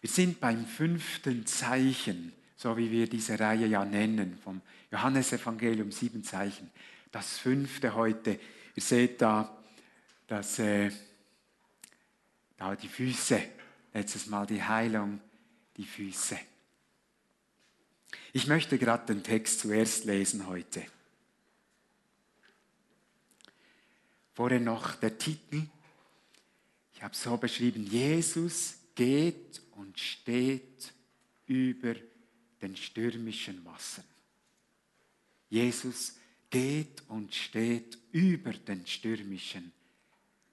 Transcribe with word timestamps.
Wir 0.00 0.08
sind 0.08 0.40
beim 0.40 0.64
fünften 0.64 1.46
Zeichen, 1.46 2.32
so 2.56 2.76
wie 2.76 2.90
wir 2.90 3.08
diese 3.08 3.38
Reihe 3.38 3.66
ja 3.66 3.84
nennen, 3.84 4.38
vom 4.42 4.62
Johannesevangelium 4.90 5.92
sieben 5.92 6.24
Zeichen. 6.24 6.70
Das 7.12 7.38
fünfte 7.38 7.94
heute. 7.94 8.40
Ihr 8.74 8.82
seht 8.82 9.20
da, 9.20 9.62
dass 10.26 10.58
äh, 10.58 10.90
da 12.56 12.74
die 12.76 12.88
Füße, 12.88 13.42
letztes 13.92 14.26
Mal 14.26 14.46
die 14.46 14.62
Heilung, 14.62 15.20
die 15.76 15.84
Füße. 15.84 16.38
Ich 18.32 18.46
möchte 18.46 18.78
gerade 18.78 19.12
den 19.12 19.22
Text 19.22 19.60
zuerst 19.60 20.04
lesen 20.04 20.46
heute. 20.46 20.82
Vorher 24.32 24.60
noch 24.60 24.94
der 24.94 25.18
Titel. 25.18 25.66
Ich 26.94 27.02
habe 27.02 27.14
so 27.14 27.36
beschrieben, 27.36 27.84
Jesus 27.84 28.79
geht 28.94 29.62
und 29.72 29.98
steht 29.98 30.92
über 31.46 31.94
den 32.62 32.76
stürmischen 32.76 33.64
Wassern. 33.64 34.04
Jesus 35.48 36.16
geht 36.48 37.02
und 37.08 37.34
steht 37.34 37.98
über 38.12 38.52
den 38.52 38.86
stürmischen 38.86 39.72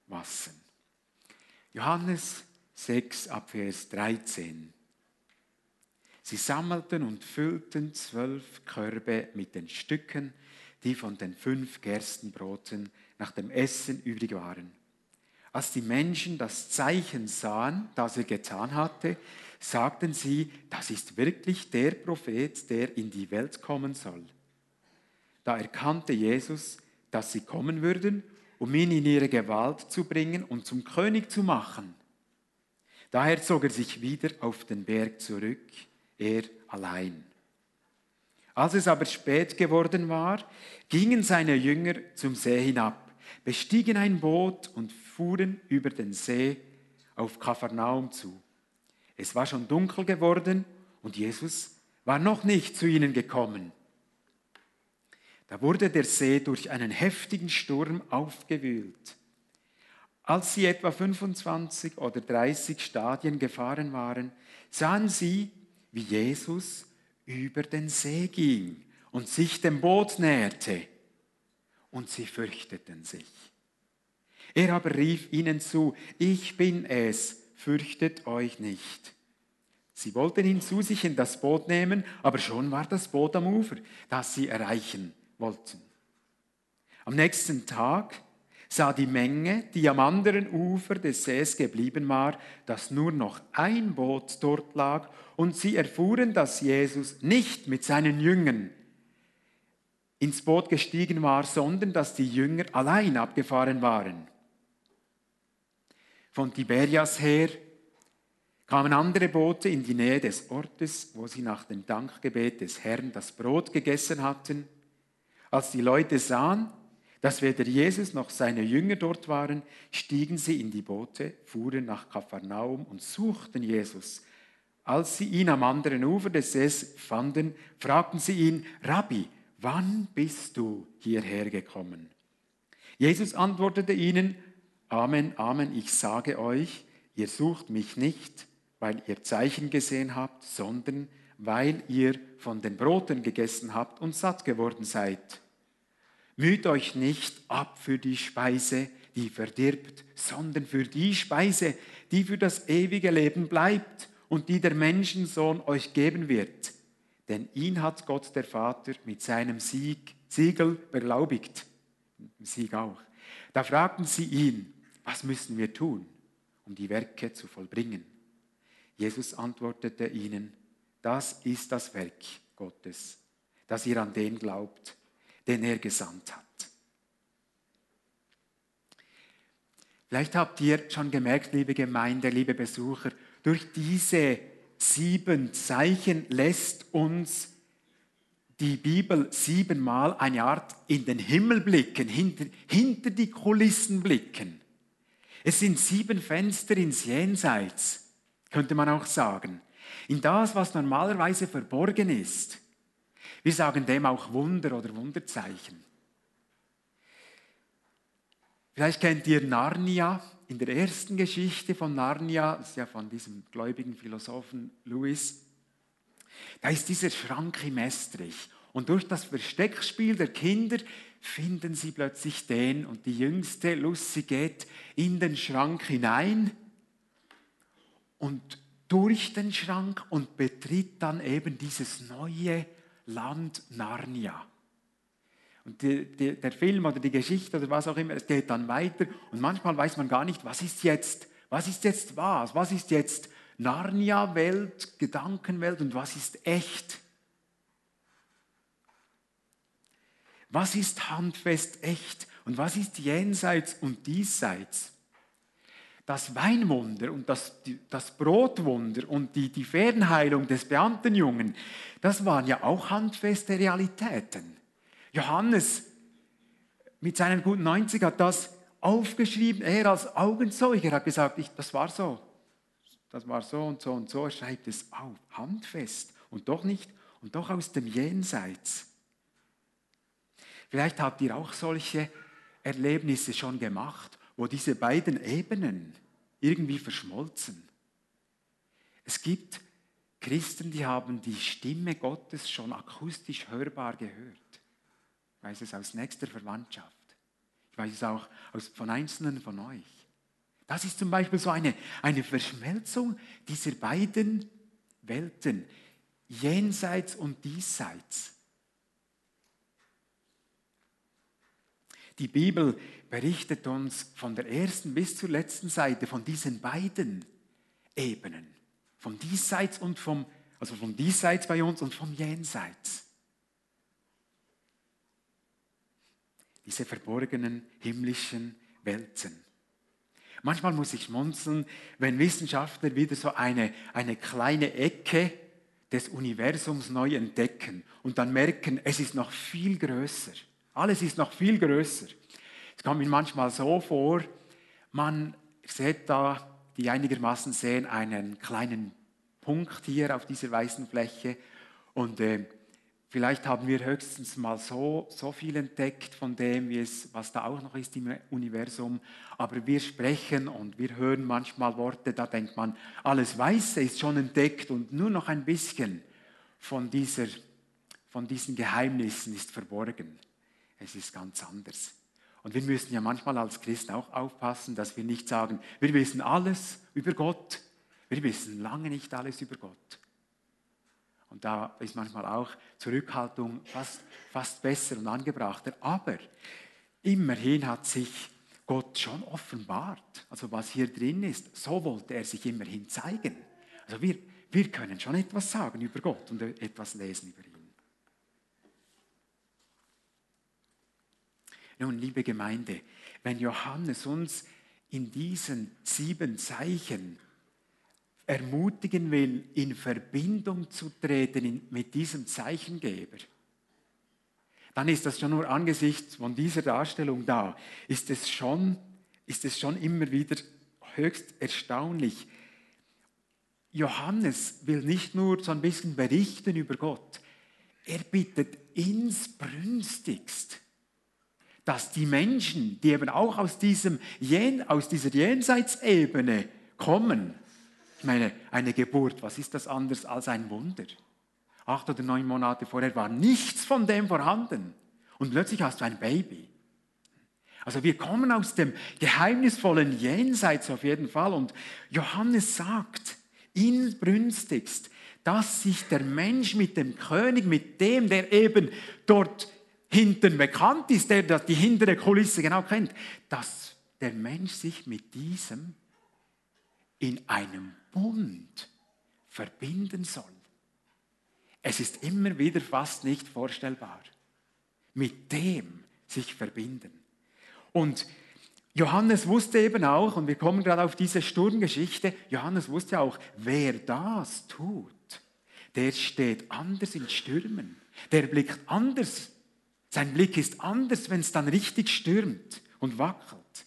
Wassern. 0.07 0.59
Johannes 1.73 2.43
6 2.75 3.27
ab 3.27 3.51
Vers 3.51 3.89
13. 3.89 4.73
Sie 6.23 6.37
sammelten 6.37 7.03
und 7.03 7.23
füllten 7.23 7.93
zwölf 7.93 8.65
Körbe 8.65 9.29
mit 9.33 9.55
den 9.55 9.69
Stücken, 9.69 10.33
die 10.83 10.93
von 10.93 11.17
den 11.17 11.33
fünf 11.33 11.81
Gerstenbroten 11.81 12.89
nach 13.17 13.31
dem 13.31 13.49
Essen 13.49 14.01
übrig 14.03 14.33
waren. 14.33 14.71
Als 15.57 15.71
die 15.71 15.81
Menschen 15.81 16.37
das 16.37 16.69
Zeichen 16.69 17.27
sahen, 17.27 17.89
das 17.95 18.15
er 18.15 18.25
getan 18.25 18.75
hatte, 18.75 19.17
sagten 19.59 20.13
sie, 20.13 20.51
das 20.69 20.91
ist 20.91 21.17
wirklich 21.17 21.71
der 21.71 21.95
Prophet, 21.95 22.69
der 22.69 22.95
in 22.95 23.09
die 23.09 23.31
Welt 23.31 23.59
kommen 23.59 23.95
soll. 23.95 24.21
Da 25.43 25.57
erkannte 25.57 26.13
Jesus, 26.13 26.77
dass 27.09 27.31
sie 27.31 27.41
kommen 27.41 27.81
würden, 27.81 28.21
um 28.59 28.71
ihn 28.75 28.91
in 28.91 29.07
ihre 29.07 29.29
Gewalt 29.29 29.79
zu 29.91 30.03
bringen 30.03 30.43
und 30.43 30.67
zum 30.67 30.83
König 30.83 31.31
zu 31.31 31.41
machen. 31.41 31.95
Daher 33.09 33.41
zog 33.41 33.63
er 33.63 33.71
sich 33.71 33.99
wieder 33.99 34.29
auf 34.41 34.63
den 34.63 34.83
Berg 34.85 35.19
zurück, 35.19 35.71
er 36.19 36.43
allein. 36.67 37.23
Als 38.53 38.75
es 38.75 38.87
aber 38.87 39.05
spät 39.05 39.57
geworden 39.57 40.07
war, 40.07 40.47
gingen 40.87 41.23
seine 41.23 41.55
Jünger 41.55 41.95
zum 42.13 42.35
See 42.35 42.61
hinab, 42.61 43.11
bestiegen 43.43 43.97
ein 43.97 44.19
Boot 44.19 44.69
und 44.75 44.93
fuhren 45.17 45.59
über 45.67 45.89
den 45.89 46.13
See 46.13 46.57
auf 47.15 47.39
Kapharnaum 47.39 48.11
zu. 48.11 48.39
Es 49.17 49.33
war 49.33 49.47
schon 49.47 49.67
dunkel 49.67 50.05
geworden 50.05 50.63
und 51.01 51.17
Jesus 51.17 51.71
war 52.05 52.19
noch 52.19 52.43
nicht 52.43 52.77
zu 52.77 52.85
ihnen 52.85 53.13
gekommen. 53.13 53.71
Da 55.47 55.59
wurde 55.59 55.89
der 55.89 56.03
See 56.03 56.39
durch 56.39 56.69
einen 56.69 56.91
heftigen 56.91 57.49
Sturm 57.49 58.03
aufgewühlt. 58.11 59.15
Als 60.21 60.53
sie 60.53 60.67
etwa 60.67 60.91
25 60.91 61.97
oder 61.97 62.21
30 62.21 62.79
Stadien 62.79 63.39
gefahren 63.39 63.93
waren, 63.93 64.31
sahen 64.69 65.09
sie, 65.09 65.49
wie 65.91 66.01
Jesus 66.01 66.85
über 67.25 67.63
den 67.63 67.89
See 67.89 68.27
ging 68.27 68.83
und 69.11 69.27
sich 69.27 69.61
dem 69.61 69.81
Boot 69.81 70.19
näherte. 70.19 70.83
Und 71.89 72.07
sie 72.07 72.27
fürchteten 72.27 73.03
sich. 73.03 73.25
Er 74.57 74.73
aber 74.73 74.95
rief 74.95 75.31
ihnen 75.31 75.59
zu, 75.59 75.93
ich 76.17 76.57
bin 76.57 76.83
es, 76.85 77.43
fürchtet 77.53 78.25
euch 78.25 78.59
nicht. 78.59 79.13
Sie 79.93 80.15
wollten 80.15 80.47
ihn 80.47 80.61
zu 80.61 80.81
sich 80.81 81.05
in 81.05 81.15
das 81.15 81.39
Boot 81.39 81.67
nehmen, 81.67 82.03
aber 82.23 82.39
schon 82.39 82.71
war 82.71 82.87
das 82.87 83.07
Boot 83.07 83.35
am 83.35 83.45
Ufer, 83.45 83.75
das 84.09 84.33
sie 84.33 84.47
erreichen 84.47 85.13
wollten. 85.37 85.79
Am 87.05 87.13
nächsten 87.13 87.67
Tag 87.67 88.15
sah 88.67 88.93
die 88.93 89.05
Menge, 89.05 89.65
die 89.75 89.87
am 89.87 89.99
anderen 89.99 90.49
Ufer 90.49 90.95
des 90.95 91.23
Sees 91.23 91.55
geblieben 91.55 92.09
war, 92.09 92.39
dass 92.65 92.89
nur 92.89 93.11
noch 93.11 93.39
ein 93.51 93.93
Boot 93.93 94.39
dort 94.41 94.73
lag, 94.73 95.07
und 95.35 95.55
sie 95.55 95.75
erfuhren, 95.75 96.33
dass 96.33 96.61
Jesus 96.61 97.21
nicht 97.21 97.67
mit 97.67 97.83
seinen 97.83 98.19
Jüngern 98.19 98.71
ins 100.17 100.41
Boot 100.41 100.67
gestiegen 100.67 101.21
war, 101.21 101.43
sondern 101.43 101.93
dass 101.93 102.15
die 102.15 102.27
Jünger 102.27 102.65
allein 102.71 103.17
abgefahren 103.17 103.83
waren. 103.83 104.27
Von 106.37 106.53
Tiberias 106.53 107.19
her 107.19 107.49
kamen 108.67 108.93
andere 108.93 109.27
Boote 109.27 109.69
in 109.69 109.81
die 109.81 109.95
Nähe 109.95 110.19
des 110.19 110.51
Ortes, 110.51 111.09
wo 111.15 111.25
sie 111.25 111.41
nach 111.41 111.63
dem 111.63 111.83
Dankgebet 111.83 112.61
des 112.61 112.83
Herrn 112.83 113.11
das 113.11 113.31
Brot 113.31 113.73
gegessen 113.73 114.21
hatten. 114.21 114.67
Als 115.49 115.71
die 115.71 115.81
Leute 115.81 116.19
sahen, 116.19 116.71
dass 117.21 117.41
weder 117.41 117.63
Jesus 117.63 118.13
noch 118.13 118.29
seine 118.29 118.61
Jünger 118.61 118.97
dort 118.97 119.27
waren, 119.27 119.63
stiegen 119.89 120.37
sie 120.37 120.61
in 120.61 120.69
die 120.69 120.83
Boote, 120.83 121.33
fuhren 121.43 121.85
nach 121.85 122.07
Kapharnaum 122.07 122.85
und 122.85 123.01
suchten 123.01 123.63
Jesus. 123.63 124.21
Als 124.83 125.17
sie 125.17 125.25
ihn 125.25 125.49
am 125.49 125.63
anderen 125.63 126.03
Ufer 126.03 126.29
des 126.29 126.51
Sees 126.51 126.93
fanden, 126.97 127.55
fragten 127.79 128.19
sie 128.19 128.47
ihn, 128.47 128.63
Rabbi, 128.83 129.27
wann 129.57 130.07
bist 130.13 130.55
du 130.55 130.85
hierher 130.99 131.49
gekommen? 131.49 132.11
Jesus 132.99 133.33
antwortete 133.33 133.93
ihnen, 133.93 134.35
Amen, 134.89 135.33
Amen, 135.37 135.75
ich 135.75 135.91
sage 135.91 136.39
euch, 136.39 136.85
ihr 137.15 137.27
sucht 137.27 137.69
mich 137.69 137.97
nicht, 137.97 138.47
weil 138.79 139.01
ihr 139.07 139.23
Zeichen 139.23 139.69
gesehen 139.69 140.15
habt, 140.15 140.43
sondern 140.43 141.09
weil 141.37 141.83
ihr 141.87 142.19
von 142.37 142.61
den 142.61 142.77
Broten 142.77 143.21
gegessen 143.21 143.73
habt 143.73 144.01
und 144.01 144.15
satt 144.15 144.45
geworden 144.45 144.85
seid. 144.85 145.41
Müht 146.35 146.67
euch 146.67 146.95
nicht 146.95 147.35
ab 147.47 147.79
für 147.79 147.97
die 147.97 148.15
Speise, 148.15 148.89
die 149.15 149.29
verdirbt, 149.29 150.05
sondern 150.15 150.65
für 150.65 150.83
die 150.83 151.15
Speise, 151.15 151.73
die 152.11 152.23
für 152.23 152.37
das 152.37 152.69
ewige 152.69 153.11
Leben 153.11 153.47
bleibt 153.47 154.09
und 154.29 154.47
die 154.47 154.61
der 154.61 154.75
Menschensohn 154.75 155.61
euch 155.65 155.93
geben 155.93 156.29
wird. 156.29 156.71
Denn 157.27 157.49
ihn 157.55 157.81
hat 157.81 158.05
Gott 158.05 158.35
der 158.35 158.43
Vater 158.43 158.93
mit 159.05 159.21
seinem 159.21 159.59
Sieg, 159.59 160.15
Siegel 160.29 160.75
beglaubigt. 160.91 161.65
Sieg 162.39 162.73
auch. 162.73 163.01
Da 163.53 163.63
fragten 163.63 164.05
sie 164.05 164.25
ihn, 164.25 164.73
was 165.07 165.23
müssen 165.23 165.57
wir 165.57 165.73
tun, 165.73 166.05
um 166.65 166.75
die 166.75 166.89
Werke 166.89 167.31
zu 167.31 167.47
vollbringen? 167.47 168.05
Jesus 168.97 169.33
antwortete 169.33 170.05
ihnen, 170.07 170.51
das 171.01 171.39
ist 171.45 171.71
das 171.71 171.93
Werk 171.93 172.25
Gottes, 172.57 173.17
dass 173.67 173.85
ihr 173.85 174.01
an 174.01 174.11
den 174.11 174.37
glaubt, 174.37 174.97
den 175.47 175.63
er 175.63 175.77
gesandt 175.77 176.35
hat. 176.35 176.43
Vielleicht 180.09 180.35
habt 180.35 180.59
ihr 180.59 180.89
schon 180.89 181.09
gemerkt, 181.09 181.53
liebe 181.53 181.73
Gemeinde, 181.73 182.27
liebe 182.27 182.53
Besucher, 182.53 183.11
durch 183.43 183.71
diese 183.71 184.39
sieben 184.77 185.53
Zeichen 185.53 186.25
lässt 186.27 186.93
uns 186.93 187.53
die 188.59 188.75
Bibel 188.75 189.31
siebenmal 189.31 190.17
eine 190.17 190.43
Art 190.43 190.75
in 190.87 191.05
den 191.05 191.19
Himmel 191.19 191.61
blicken, 191.61 192.09
hinter, 192.09 192.47
hinter 192.67 193.09
die 193.09 193.31
Kulissen 193.31 194.01
blicken. 194.01 194.59
Es 195.47 195.61
sind 195.61 195.79
sieben 195.79 196.21
Fenster 196.21 196.75
ins 196.75 197.05
Jenseits, 197.05 198.03
könnte 198.51 198.75
man 198.75 198.89
auch 198.89 199.05
sagen. 199.05 199.61
In 200.09 200.19
das, 200.19 200.53
was 200.55 200.73
normalerweise 200.73 201.47
verborgen 201.47 202.09
ist. 202.09 202.59
Wir 203.43 203.53
sagen 203.53 203.85
dem 203.85 204.05
auch 204.05 204.33
Wunder 204.33 204.77
oder 204.77 204.93
Wunderzeichen. 204.93 205.81
Vielleicht 208.73 208.99
kennt 208.99 209.25
ihr 209.27 209.39
Narnia. 209.47 210.21
In 210.49 210.59
der 210.59 210.75
ersten 210.75 211.15
Geschichte 211.15 211.75
von 211.75 211.95
Narnia, 211.95 212.57
das 212.57 212.71
ist 212.71 212.75
ja 212.75 212.85
von 212.85 213.09
diesem 213.09 213.45
gläubigen 213.49 213.95
Philosophen 213.95 214.71
Lewis, 214.83 215.45
da 216.59 216.67
ist 216.71 216.89
dieser 216.89 217.09
Schrank 217.09 217.63
im 217.63 217.77
Estrich. 217.77 218.49
Und 218.73 218.89
durch 218.89 219.07
das 219.07 219.23
Versteckspiel 219.23 220.17
der 220.17 220.27
Kinder 220.27 220.79
finden 221.27 221.75
sie 221.75 221.91
plötzlich 221.91 222.47
den 222.47 222.85
und 222.85 223.05
die 223.05 223.17
jüngste 223.17 223.75
Lucy 223.75 224.23
geht 224.23 224.67
in 224.95 225.19
den 225.19 225.37
Schrank 225.37 225.83
hinein 225.83 226.51
und 228.17 228.59
durch 228.87 229.33
den 229.33 229.51
Schrank 229.51 230.03
und 230.09 230.37
betritt 230.37 231.01
dann 231.01 231.21
eben 231.21 231.57
dieses 231.57 232.09
neue 232.09 232.65
Land 233.05 233.63
Narnia. 233.69 234.45
Und 235.65 235.81
die, 235.81 236.05
die, 236.05 236.39
der 236.39 236.51
Film 236.51 236.85
oder 236.85 236.99
die 236.99 237.11
Geschichte 237.11 237.57
oder 237.57 237.69
was 237.69 237.87
auch 237.87 237.97
immer, 237.97 238.13
es 238.13 238.25
geht 238.25 238.49
dann 238.49 238.67
weiter 238.67 239.05
und 239.31 239.41
manchmal 239.41 239.75
weiß 239.75 239.97
man 239.97 240.07
gar 240.07 240.23
nicht, 240.23 240.45
was 240.45 240.61
ist 240.61 240.83
jetzt, 240.83 241.27
was 241.49 241.67
ist 241.67 241.83
jetzt 241.83 242.15
was, 242.15 242.55
was 242.55 242.71
ist 242.71 242.89
jetzt 242.91 243.29
Narnia-Welt, 243.57 244.97
Gedankenwelt 244.97 245.81
und 245.81 245.93
was 245.93 246.15
ist 246.15 246.45
echt. 246.47 246.99
Was 250.49 250.75
ist 250.75 251.09
handfest 251.09 251.83
echt 251.83 252.27
und 252.45 252.57
was 252.57 252.77
ist 252.77 252.99
jenseits 252.99 253.75
und 253.81 254.07
diesseits? 254.07 254.93
das 256.07 256.33
Weinwunder 256.33 257.11
und 257.11 257.27
das, 257.27 257.51
das 257.89 258.11
Brotwunder 258.11 259.09
und 259.09 259.35
die, 259.35 259.51
die 259.51 259.65
Fernheilung 259.65 260.47
des 260.47 260.63
Beamtenjungen, 260.63 261.53
das 261.99 262.23
waren 262.23 262.47
ja 262.47 262.63
auch 262.63 262.89
handfeste 262.89 263.59
Realitäten. 263.59 264.55
Johannes 265.11 265.83
mit 267.01 267.17
seinen 267.17 267.43
guten 267.43 267.63
90 267.63 268.01
hat 268.03 268.21
das 268.21 268.53
aufgeschrieben, 268.79 269.61
er 269.63 269.87
als 269.87 270.15
Augenzeuger 270.15 270.91
hat 270.91 271.03
gesagt, 271.03 271.39
ich, 271.39 271.49
das 271.49 271.73
war 271.73 271.89
so, 271.89 272.17
das 273.11 273.27
war 273.27 273.41
so 273.41 273.65
und 273.65 273.81
so 273.81 273.91
und 273.91 274.09
so, 274.09 274.23
er 274.23 274.31
schreibt 274.31 274.69
es 274.69 274.85
auf, 274.91 275.17
handfest 275.31 276.13
und 276.29 276.47
doch 276.47 276.63
nicht 276.63 276.89
und 277.21 277.35
doch 277.35 277.49
aus 277.49 277.73
dem 277.73 277.85
Jenseits. 277.85 278.86
Vielleicht 280.69 280.99
habt 280.99 281.21
ihr 281.21 281.35
auch 281.35 281.53
solche 281.53 282.09
Erlebnisse 282.63 283.33
schon 283.33 283.59
gemacht, 283.59 284.17
wo 284.35 284.47
diese 284.47 284.75
beiden 284.75 285.23
Ebenen 285.23 285.93
irgendwie 286.39 286.79
verschmolzen. 286.79 287.67
Es 289.05 289.21
gibt 289.21 289.61
Christen, 290.19 290.71
die 290.71 290.85
haben 290.85 291.21
die 291.21 291.35
Stimme 291.35 291.95
Gottes 291.95 292.49
schon 292.49 292.73
akustisch 292.73 293.47
hörbar 293.47 293.95
gehört. 293.95 294.37
Ich 295.37 295.43
weiß 295.43 295.61
es 295.61 295.73
aus 295.73 295.93
nächster 295.93 296.27
Verwandtschaft. 296.27 296.95
Ich 297.71 297.77
weiß 297.77 297.93
es 297.93 298.03
auch 298.03 298.27
von 298.73 298.89
Einzelnen 298.89 299.39
von 299.39 299.59
euch. 299.59 299.85
Das 300.65 300.83
ist 300.83 300.99
zum 300.99 301.09
Beispiel 301.09 301.39
so 301.39 301.49
eine, 301.49 301.73
eine 302.01 302.23
Verschmelzung 302.23 303.17
dieser 303.47 303.71
beiden 303.71 304.49
Welten, 305.03 305.65
jenseits 306.27 307.15
und 307.15 307.43
diesseits. 307.45 308.33
Die 312.19 312.27
Bibel 312.27 312.79
berichtet 313.09 313.67
uns 313.67 314.11
von 314.15 314.35
der 314.35 314.47
ersten 314.47 314.93
bis 314.93 315.17
zur 315.17 315.29
letzten 315.29 315.69
Seite 315.69 316.07
von 316.07 316.23
diesen 316.23 316.59
beiden 316.59 317.23
Ebenen, 317.95 318.47
vom 318.99 319.19
diesseits 319.19 319.77
und 319.77 319.99
vom, 319.99 320.25
also 320.59 320.75
vom 320.75 320.95
diesseits 320.95 321.47
bei 321.47 321.63
uns 321.63 321.81
und 321.81 321.93
vom 321.93 322.13
jenseits. 322.13 323.05
Diese 326.65 326.85
verborgenen 326.85 327.65
himmlischen 327.79 328.55
Welten. 328.83 329.43
Manchmal 330.43 330.73
muss 330.73 330.93
ich 330.93 331.05
schmunzeln, 331.05 331.65
wenn 331.97 332.19
Wissenschaftler 332.19 332.95
wieder 332.95 333.15
so 333.15 333.33
eine, 333.33 333.73
eine 333.93 334.15
kleine 334.15 334.73
Ecke 334.73 335.33
des 335.91 336.09
Universums 336.09 336.89
neu 336.89 337.15
entdecken 337.15 337.83
und 338.03 338.17
dann 338.17 338.33
merken, 338.33 338.79
es 338.83 338.99
ist 338.99 339.15
noch 339.15 339.31
viel 339.31 339.77
größer. 339.77 340.33
Alles 340.77 341.01
ist 341.01 341.17
noch 341.17 341.31
viel 341.31 341.57
größer. 341.57 342.05
Es 342.77 342.83
kommt 342.83 342.99
mir 342.99 343.09
manchmal 343.09 343.49
so 343.49 343.79
vor, 343.81 344.21
man 344.91 345.35
sieht 345.65 346.07
da, 346.07 346.55
die 346.77 346.87
einigermaßen 346.87 347.51
sehen, 347.51 347.87
einen 347.87 348.37
kleinen 348.37 348.91
Punkt 349.41 349.85
hier 349.87 350.15
auf 350.15 350.27
dieser 350.27 350.51
weißen 350.51 350.87
Fläche 350.87 351.35
und 351.95 352.19
äh, 352.19 352.45
vielleicht 353.09 353.47
haben 353.47 353.67
wir 353.67 353.83
höchstens 353.83 354.37
mal 354.37 354.59
so, 354.59 355.07
so 355.09 355.31
viel 355.31 355.55
entdeckt 355.55 356.13
von 356.13 356.35
dem, 356.35 356.69
wie 356.69 356.77
es, 356.77 357.11
was 357.11 357.31
da 357.31 357.45
auch 357.45 357.63
noch 357.63 357.73
ist 357.73 357.95
im 357.95 358.15
Universum, 358.29 358.99
aber 359.35 359.65
wir 359.65 359.79
sprechen 359.79 360.47
und 360.47 360.77
wir 360.77 360.95
hören 360.95 361.23
manchmal 361.23 361.75
Worte, 361.75 362.13
da 362.13 362.27
denkt 362.27 362.55
man, 362.55 362.77
alles 363.03 363.35
Weiße 363.35 363.81
ist 363.81 363.99
schon 363.99 364.17
entdeckt 364.17 364.69
und 364.69 364.93
nur 364.93 365.09
noch 365.09 365.27
ein 365.27 365.43
bisschen 365.43 366.03
von, 366.59 366.87
dieser, 366.87 367.25
von 368.09 368.27
diesen 368.27 368.55
Geheimnissen 368.55 369.35
ist 369.35 369.49
verborgen. 369.49 370.19
Es 370.79 370.95
ist 370.95 371.13
ganz 371.13 371.43
anders. 371.43 371.93
Und 372.43 372.53
wir 372.53 372.61
müssen 372.61 372.93
ja 372.93 373.01
manchmal 373.01 373.37
als 373.37 373.59
Christen 373.59 373.91
auch 373.91 374.11
aufpassen, 374.13 374.75
dass 374.75 374.95
wir 374.95 375.03
nicht 375.03 375.27
sagen, 375.27 375.59
wir 375.79 375.93
wissen 375.93 376.21
alles 376.21 376.79
über 376.93 377.13
Gott. 377.13 377.61
Wir 378.09 378.23
wissen 378.23 378.61
lange 378.61 378.89
nicht 378.89 379.13
alles 379.13 379.41
über 379.41 379.57
Gott. 379.57 379.99
Und 381.29 381.43
da 381.43 381.75
ist 381.79 381.95
manchmal 381.95 382.25
auch 382.25 382.49
Zurückhaltung 382.77 383.61
fast, 383.65 383.99
fast 384.31 384.61
besser 384.61 384.97
und 384.97 385.07
angebrachter. 385.07 385.73
Aber 385.81 386.17
immerhin 387.01 387.67
hat 387.67 387.85
sich 387.85 388.29
Gott 388.65 388.97
schon 388.97 389.23
offenbart. 389.23 390.25
Also 390.29 390.51
was 390.51 390.69
hier 390.69 390.91
drin 390.91 391.23
ist, 391.23 391.55
so 391.55 391.83
wollte 391.83 392.13
er 392.13 392.23
sich 392.23 392.45
immerhin 392.45 392.87
zeigen. 392.87 393.35
Also 393.85 394.01
wir, 394.01 394.17
wir 394.51 394.71
können 394.71 394.99
schon 394.99 395.15
etwas 395.15 395.51
sagen 395.51 395.81
über 395.81 395.99
Gott 395.99 396.31
und 396.31 396.41
etwas 396.41 396.93
lesen 396.93 397.33
über 397.35 397.45
ihn. 397.45 397.56
Nun, 401.79 401.99
liebe 401.99 402.23
Gemeinde, 402.23 402.81
wenn 403.23 403.39
Johannes 403.39 404.05
uns 404.05 404.45
in 404.89 405.11
diesen 405.11 405.71
sieben 405.83 406.37
Zeichen 406.37 407.19
ermutigen 408.25 409.11
will, 409.11 409.43
in 409.53 409.75
Verbindung 409.75 410.69
zu 410.69 410.89
treten 411.01 411.67
mit 411.69 411.93
diesem 411.93 412.25
Zeichengeber, 412.25 413.17
dann 414.73 414.89
ist 414.89 415.05
das 415.05 415.19
schon 415.19 415.31
nur 415.31 415.49
angesichts 415.49 416.15
von 416.15 416.35
dieser 416.35 416.61
Darstellung 416.61 417.25
da, 417.25 417.57
ist 417.87 418.09
es 418.09 418.29
schon, 418.29 418.77
ist 419.25 419.45
es 419.45 419.59
schon 419.59 419.81
immer 419.81 420.11
wieder 420.11 420.35
höchst 420.95 421.33
erstaunlich. 421.39 422.27
Johannes 423.71 424.59
will 424.67 424.81
nicht 424.81 425.15
nur 425.15 425.43
so 425.43 425.51
ein 425.51 425.61
bisschen 425.61 425.95
berichten 425.95 426.55
über 426.55 426.75
Gott, 426.75 427.21
er 427.85 427.99
bittet 427.99 428.57
insbrünstigst 428.73 430.59
dass 431.67 431.91
die 431.91 432.05
Menschen, 432.05 432.79
die 432.79 432.91
eben 432.91 433.09
auch 433.09 433.37
aus, 433.37 433.59
diesem, 433.59 433.99
aus 434.67 434.87
dieser 434.87 435.09
Jenseitsebene 435.09 436.47
kommen, 436.77 437.33
ich 437.99 438.05
meine, 438.05 438.31
eine 438.51 438.71
Geburt, 438.71 439.21
was 439.21 439.37
ist 439.37 439.53
das 439.53 439.67
anders 439.67 440.05
als 440.05 440.29
ein 440.29 440.49
Wunder? 440.49 440.85
Acht 441.65 441.89
oder 441.89 442.03
neun 442.03 442.25
Monate 442.25 442.65
vorher 442.65 442.95
war 442.95 443.09
nichts 443.09 443.65
von 443.65 443.85
dem 443.85 444.07
vorhanden 444.07 444.73
und 445.17 445.31
plötzlich 445.31 445.61
hast 445.61 445.81
du 445.81 445.85
ein 445.85 445.99
Baby. 445.99 446.47
Also 447.65 447.83
wir 447.83 447.97
kommen 447.97 448.31
aus 448.31 448.55
dem 448.55 448.71
geheimnisvollen 449.01 449.99
Jenseits 449.99 450.69
auf 450.69 450.85
jeden 450.85 451.09
Fall 451.09 451.33
und 451.33 451.53
Johannes 451.89 452.55
sagt 452.55 453.17
inbrünstigst, 453.53 454.89
dass 455.25 455.63
sich 455.63 455.83
der 455.89 456.01
Mensch 456.01 456.55
mit 456.55 456.77
dem 456.77 456.95
König, 456.95 457.43
mit 457.45 457.81
dem, 457.81 458.07
der 458.07 458.31
eben 458.31 458.69
dort 459.05 459.51
hinten 459.89 460.37
bekannt 460.37 460.91
ist, 460.91 461.09
der 461.09 461.23
die 461.39 461.53
hintere 461.53 461.95
Kulisse 461.95 462.41
genau 462.41 462.61
kennt, 462.61 462.91
dass 463.29 463.75
der 464.01 464.13
Mensch 464.13 464.51
sich 464.51 464.87
mit 464.87 465.13
diesem 465.13 465.75
in 466.99 467.21
einem 467.27 467.73
Bund 467.91 468.69
verbinden 469.29 470.03
soll. 470.03 470.23
Es 471.61 471.79
ist 471.79 472.03
immer 472.03 472.37
wieder 472.37 472.61
fast 472.61 473.03
nicht 473.03 473.27
vorstellbar. 473.27 474.01
Mit 474.93 475.31
dem 475.31 475.83
sich 476.07 476.33
verbinden. 476.33 476.91
Und 477.73 478.07
Johannes 478.73 479.27
wusste 479.27 479.59
eben 479.59 479.83
auch, 479.83 480.17
und 480.17 480.27
wir 480.27 480.35
kommen 480.35 480.63
gerade 480.63 480.83
auf 480.83 480.95
diese 480.95 481.21
Sturmgeschichte, 481.21 482.13
Johannes 482.29 482.69
wusste 482.69 482.99
auch, 482.99 483.19
wer 483.35 483.73
das 483.73 484.47
tut, 484.47 484.91
der 485.75 485.91
steht 485.91 486.49
anders 486.49 486.95
in 486.95 487.09
Stürmen, 487.09 487.77
der 488.11 488.23
blickt 488.23 488.59
anders 488.67 489.31
sein 489.97 490.13
Blick 490.13 490.37
ist 490.37 490.61
anders, 490.61 491.09
wenn 491.09 491.21
es 491.21 491.31
dann 491.31 491.47
richtig 491.47 491.89
stürmt 491.89 492.61
und 492.77 492.99
wackelt. 492.99 493.65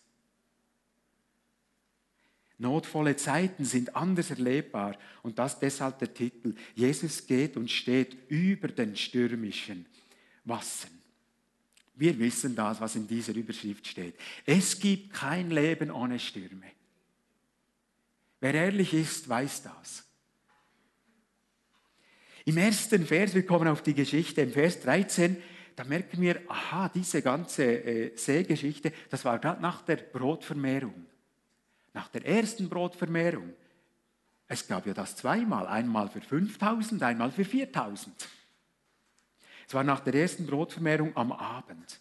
Notvolle 2.56 3.16
Zeiten 3.16 3.64
sind 3.64 3.96
anders 3.96 4.30
erlebbar 4.30 4.96
und 5.24 5.40
das 5.40 5.58
deshalb 5.58 5.98
der 5.98 6.14
Titel. 6.14 6.54
Jesus 6.76 7.26
geht 7.26 7.56
und 7.56 7.68
steht 7.68 8.16
über 8.28 8.68
den 8.68 8.94
stürmischen 8.94 9.86
Wassern. 10.44 10.92
Wir 11.96 12.16
wissen 12.20 12.54
das, 12.54 12.80
was 12.80 12.94
in 12.94 13.08
dieser 13.08 13.34
Überschrift 13.34 13.88
steht. 13.88 14.14
Es 14.46 14.78
gibt 14.78 15.12
kein 15.12 15.50
Leben 15.50 15.90
ohne 15.90 16.20
Stürme. 16.20 16.70
Wer 18.38 18.54
ehrlich 18.54 18.94
ist, 18.94 19.28
weiß 19.28 19.64
das. 19.64 20.04
Im 22.44 22.56
ersten 22.56 23.04
Vers, 23.04 23.34
wir 23.34 23.44
kommen 23.44 23.66
auf 23.66 23.82
die 23.82 23.94
Geschichte, 23.94 24.42
im 24.42 24.52
Vers 24.52 24.80
13, 24.82 25.36
da 25.80 25.86
merken 25.86 26.20
wir, 26.20 26.42
aha, 26.46 26.90
diese 26.90 27.22
ganze 27.22 27.64
äh, 27.64 28.14
Seegeschichte, 28.14 28.92
das 29.08 29.24
war 29.24 29.38
gerade 29.38 29.62
nach 29.62 29.80
der 29.80 29.96
Brotvermehrung. 29.96 31.06
Nach 31.94 32.08
der 32.08 32.26
ersten 32.26 32.68
Brotvermehrung. 32.68 33.54
Es 34.46 34.68
gab 34.68 34.86
ja 34.86 34.92
das 34.92 35.16
zweimal, 35.16 35.66
einmal 35.66 36.10
für 36.10 36.20
5000, 36.20 37.02
einmal 37.02 37.30
für 37.30 37.46
4000. 37.46 38.14
Es 39.66 39.72
war 39.72 39.82
nach 39.82 40.00
der 40.00 40.12
ersten 40.16 40.44
Brotvermehrung 40.44 41.16
am 41.16 41.32
Abend. 41.32 41.98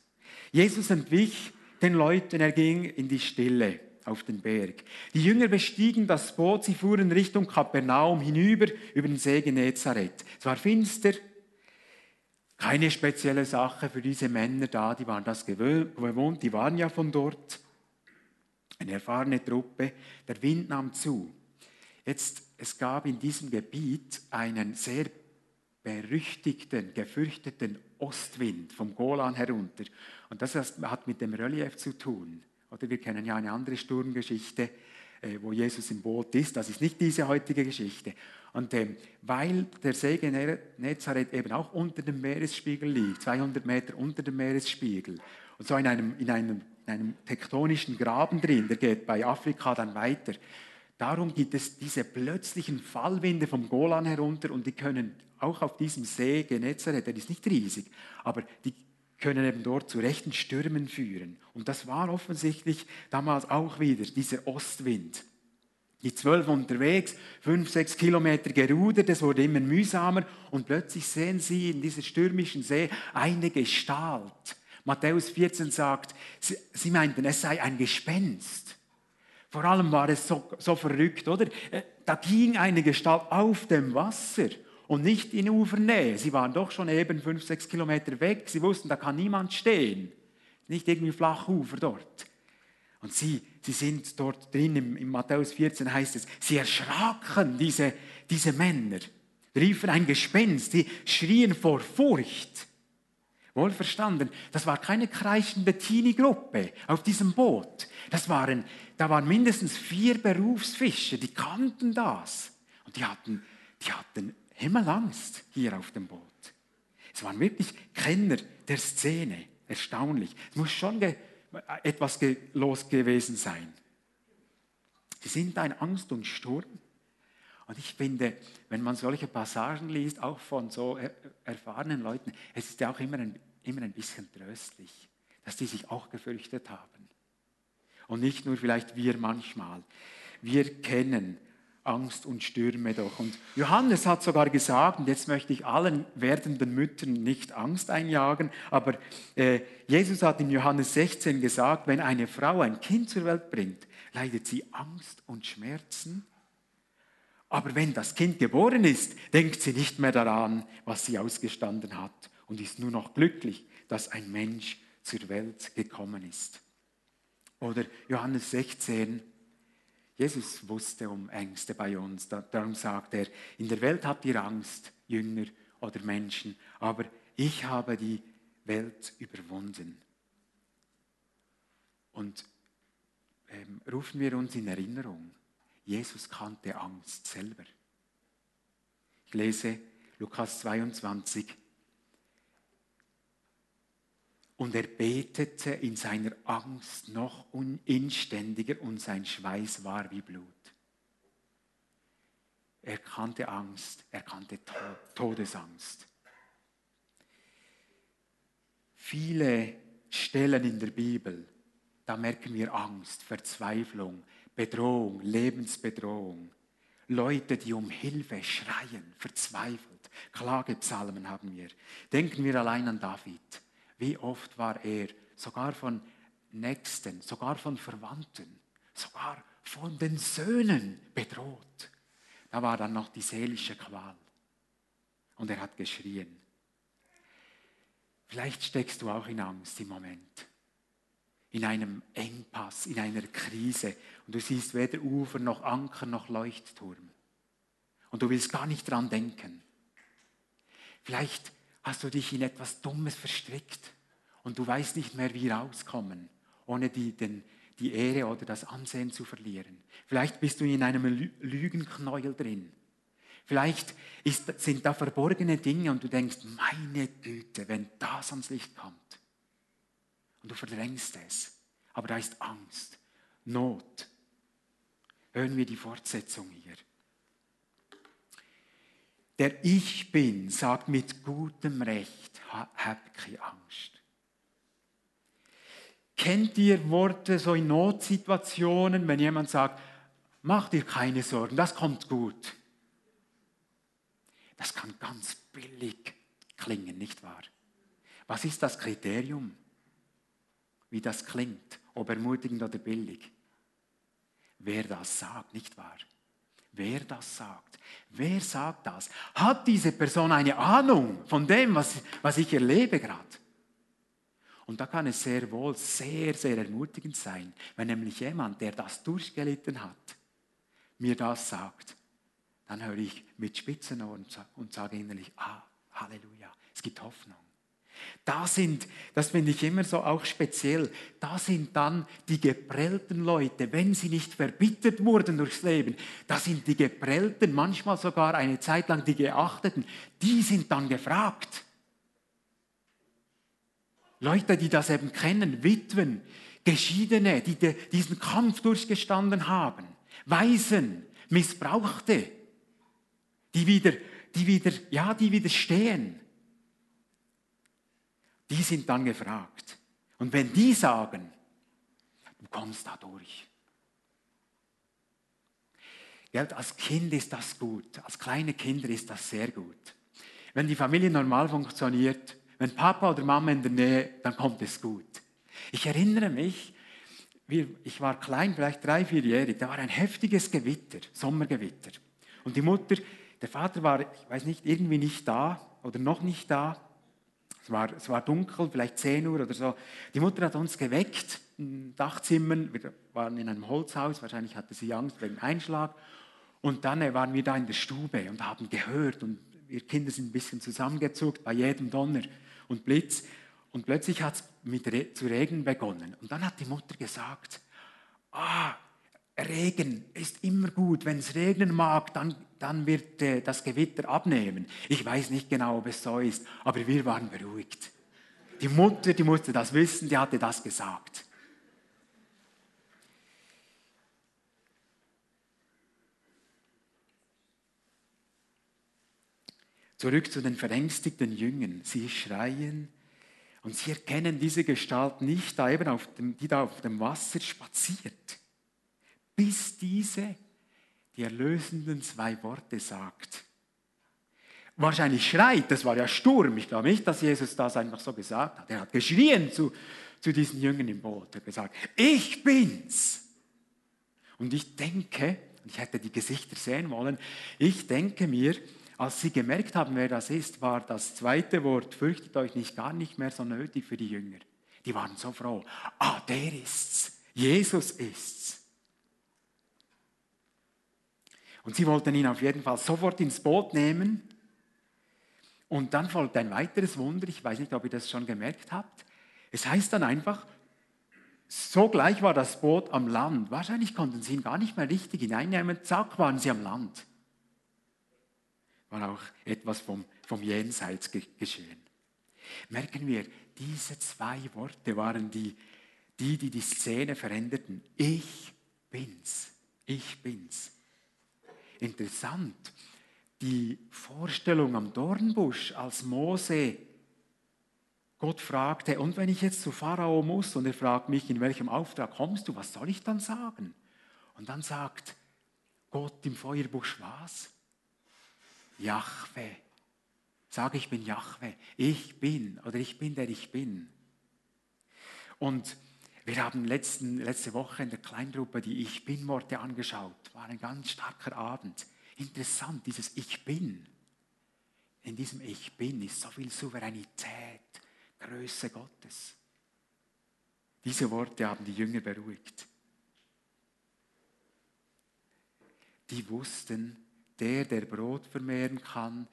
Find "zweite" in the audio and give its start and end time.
461.16-461.64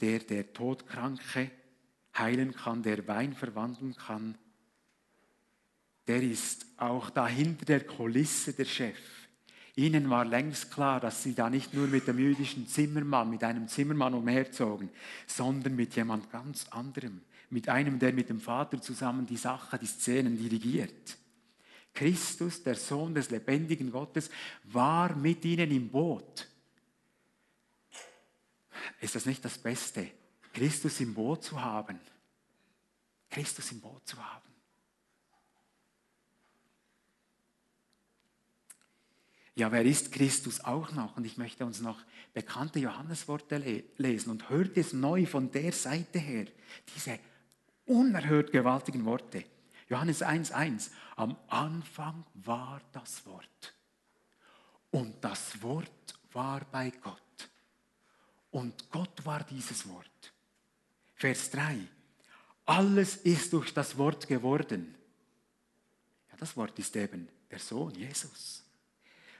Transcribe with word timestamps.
der, 0.00 0.20
der 0.20 0.50
Todkranke 0.54 1.50
heilen 2.16 2.54
kann, 2.54 2.82
der 2.82 3.06
Wein 3.06 3.34
verwandeln 3.34 3.94
kann, 3.94 4.38
der 6.08 6.22
ist 6.22 6.66
auch 6.78 7.10
da 7.10 7.28
hinter 7.28 7.66
der 7.66 7.86
Kulisse 7.86 8.54
der 8.54 8.64
Chef. 8.64 8.98
Ihnen 9.76 10.10
war 10.10 10.24
längst 10.24 10.72
klar, 10.72 10.98
dass 10.98 11.22
sie 11.22 11.34
da 11.34 11.48
nicht 11.48 11.72
nur 11.72 11.86
mit 11.86 12.08
dem 12.08 12.18
jüdischen 12.18 12.66
Zimmermann, 12.66 13.30
mit 13.30 13.44
einem 13.44 13.68
Zimmermann 13.68 14.14
umherzogen, 14.14 14.90
sondern 15.26 15.76
mit 15.76 15.94
jemand 15.94 16.30
ganz 16.32 16.66
anderem, 16.70 17.20
mit 17.50 17.68
einem, 17.68 17.98
der 17.98 18.12
mit 18.12 18.28
dem 18.28 18.40
Vater 18.40 18.80
zusammen 18.82 19.26
die 19.26 19.36
Sache, 19.36 19.78
die 19.78 19.86
Szenen 19.86 20.36
dirigiert. 20.36 21.16
Christus, 21.94 22.62
der 22.62 22.74
Sohn 22.74 23.14
des 23.14 23.30
lebendigen 23.30 23.92
Gottes, 23.92 24.30
war 24.64 25.14
mit 25.14 25.44
ihnen 25.44 25.70
im 25.70 25.88
Boot. 25.88 26.48
Ist 29.00 29.14
das 29.14 29.26
nicht 29.26 29.44
das 29.44 29.58
Beste, 29.58 30.10
Christus 30.52 31.00
im 31.00 31.14
Boot 31.14 31.44
zu 31.44 31.60
haben? 31.60 32.00
Christus 33.30 33.70
im 33.72 33.80
Boot 33.80 34.06
zu 34.08 34.16
haben. 34.16 34.47
Ja, 39.58 39.72
wer 39.72 39.84
ist 39.84 40.12
Christus 40.12 40.60
auch 40.60 40.92
noch? 40.92 41.16
Und 41.16 41.24
ich 41.24 41.36
möchte 41.36 41.66
uns 41.66 41.80
noch 41.80 41.98
bekannte 42.32 42.78
Johannesworte 42.78 43.58
le 43.58 43.82
lesen 43.96 44.30
und 44.30 44.48
hört 44.50 44.76
es 44.76 44.92
neu 44.92 45.26
von 45.26 45.50
der 45.50 45.72
Seite 45.72 46.20
her. 46.20 46.46
Diese 46.94 47.18
unerhört 47.84 48.52
gewaltigen 48.52 49.04
Worte. 49.04 49.44
Johannes 49.88 50.22
1,1. 50.22 50.90
Am 51.16 51.36
Anfang 51.48 52.24
war 52.34 52.80
das 52.92 53.26
Wort. 53.26 53.74
Und 54.92 55.16
das 55.24 55.60
Wort 55.60 56.20
war 56.30 56.60
bei 56.70 56.90
Gott. 56.90 57.50
Und 58.52 58.88
Gott 58.92 59.26
war 59.26 59.42
dieses 59.42 59.88
Wort. 59.88 60.32
Vers 61.16 61.50
3. 61.50 61.80
Alles 62.64 63.16
ist 63.16 63.52
durch 63.52 63.74
das 63.74 63.98
Wort 63.98 64.28
geworden. 64.28 64.94
Ja, 66.30 66.36
das 66.36 66.56
Wort 66.56 66.78
ist 66.78 66.94
eben 66.94 67.28
der 67.50 67.58
Sohn 67.58 67.92
Jesus. 67.96 68.67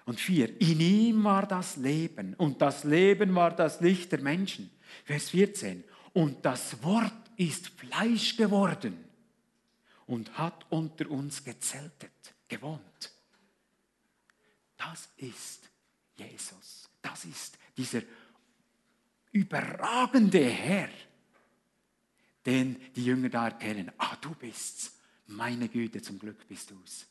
Und 0.09 0.21
vier, 0.21 0.59
in 0.59 0.81
ihm 0.81 1.25
war 1.25 1.47
das 1.47 1.77
Leben 1.77 2.33
und 2.37 2.63
das 2.63 2.85
Leben 2.85 3.35
war 3.35 3.55
das 3.55 3.83
Licht 3.83 4.11
der 4.11 4.23
Menschen. 4.23 4.71
Vers 5.05 5.29
14, 5.29 5.85
und 6.15 6.43
das 6.47 6.83
Wort 6.83 7.13
ist 7.37 7.69
Fleisch 7.69 8.35
geworden 8.35 9.05
und 10.07 10.39
hat 10.39 10.65
unter 10.71 11.11
uns 11.11 11.45
gezeltet, 11.45 12.35
gewohnt. 12.49 13.13
Das 14.79 15.11
ist 15.19 15.69
Jesus. 16.17 16.89
Das 17.03 17.27
ist 17.27 17.59
dieser 17.77 18.01
überragende 19.33 20.43
Herr, 20.43 20.89
den 22.47 22.81
die 22.97 23.05
Jünger 23.05 23.29
da 23.29 23.49
erkennen. 23.49 23.93
Ah, 23.99 24.17
du 24.23 24.31
bist's. 24.31 24.91
Meine 25.27 25.69
Güte, 25.69 26.01
zum 26.01 26.19
Glück 26.19 26.49
bist 26.49 26.71
du's. 26.71 27.07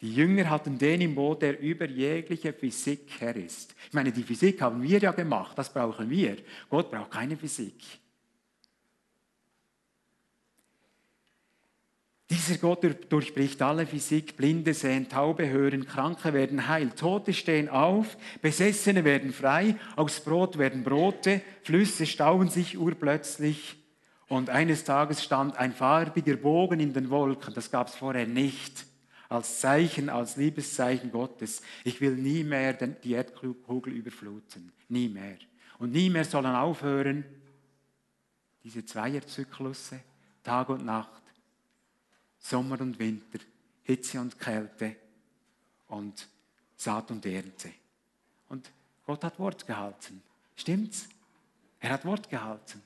Die 0.00 0.14
Jünger 0.14 0.50
hatten 0.50 0.76
den 0.78 1.00
im 1.00 1.14
Boot, 1.14 1.42
der 1.42 1.58
über 1.60 1.88
jegliche 1.88 2.52
Physik 2.52 3.08
her 3.20 3.36
ist. 3.36 3.74
Ich 3.86 3.92
meine, 3.94 4.12
die 4.12 4.22
Physik 4.22 4.60
haben 4.60 4.82
wir 4.82 4.98
ja 4.98 5.12
gemacht, 5.12 5.56
das 5.56 5.72
brauchen 5.72 6.10
wir. 6.10 6.36
Gott 6.68 6.90
braucht 6.90 7.12
keine 7.12 7.36
Physik. 7.36 7.74
Dieser 12.28 12.58
Gott 12.58 12.84
durchbricht 13.10 13.62
alle 13.62 13.86
Physik, 13.86 14.36
Blinde 14.36 14.74
sehen, 14.74 15.08
Taube 15.08 15.48
hören, 15.48 15.86
Kranke 15.86 16.32
werden 16.32 16.66
heil, 16.66 16.90
Tote 16.90 17.32
stehen 17.32 17.68
auf, 17.68 18.16
Besessene 18.42 19.04
werden 19.04 19.32
frei, 19.32 19.76
aus 19.94 20.20
Brot 20.20 20.58
werden 20.58 20.82
Brote, 20.82 21.42
Flüsse 21.62 22.06
stauen 22.06 22.48
sich 22.48 22.76
urplötzlich. 22.76 23.76
Und 24.26 24.50
eines 24.50 24.84
Tages 24.84 25.22
stand 25.22 25.56
ein 25.58 25.72
farbiger 25.72 26.36
Bogen 26.36 26.80
in 26.80 26.92
den 26.92 27.10
Wolken, 27.10 27.54
das 27.54 27.70
gab 27.70 27.88
es 27.88 27.94
vorher 27.94 28.26
nicht 28.26 28.84
als 29.34 29.60
Zeichen, 29.60 30.08
als 30.08 30.36
Liebeszeichen 30.36 31.10
Gottes. 31.10 31.62
Ich 31.84 32.00
will 32.00 32.16
nie 32.16 32.44
mehr 32.44 32.72
die 32.72 33.12
Erdkugel 33.12 33.92
überfluten. 33.92 34.72
Nie 34.88 35.08
mehr. 35.08 35.38
Und 35.78 35.92
nie 35.92 36.08
mehr 36.08 36.24
sollen 36.24 36.54
aufhören 36.54 37.24
diese 38.62 38.84
Zweierzyklusse, 38.84 40.00
Tag 40.42 40.70
und 40.70 40.84
Nacht, 40.84 41.22
Sommer 42.38 42.80
und 42.80 42.98
Winter, 42.98 43.38
Hitze 43.82 44.20
und 44.20 44.38
Kälte 44.38 44.96
und 45.88 46.26
Saat 46.76 47.10
und 47.10 47.26
Ernte. 47.26 47.70
Und 48.48 48.70
Gott 49.04 49.22
hat 49.24 49.38
Wort 49.38 49.66
gehalten. 49.66 50.22
Stimmt's? 50.56 51.08
Er 51.80 51.90
hat 51.90 52.04
Wort 52.06 52.30
gehalten. 52.30 52.82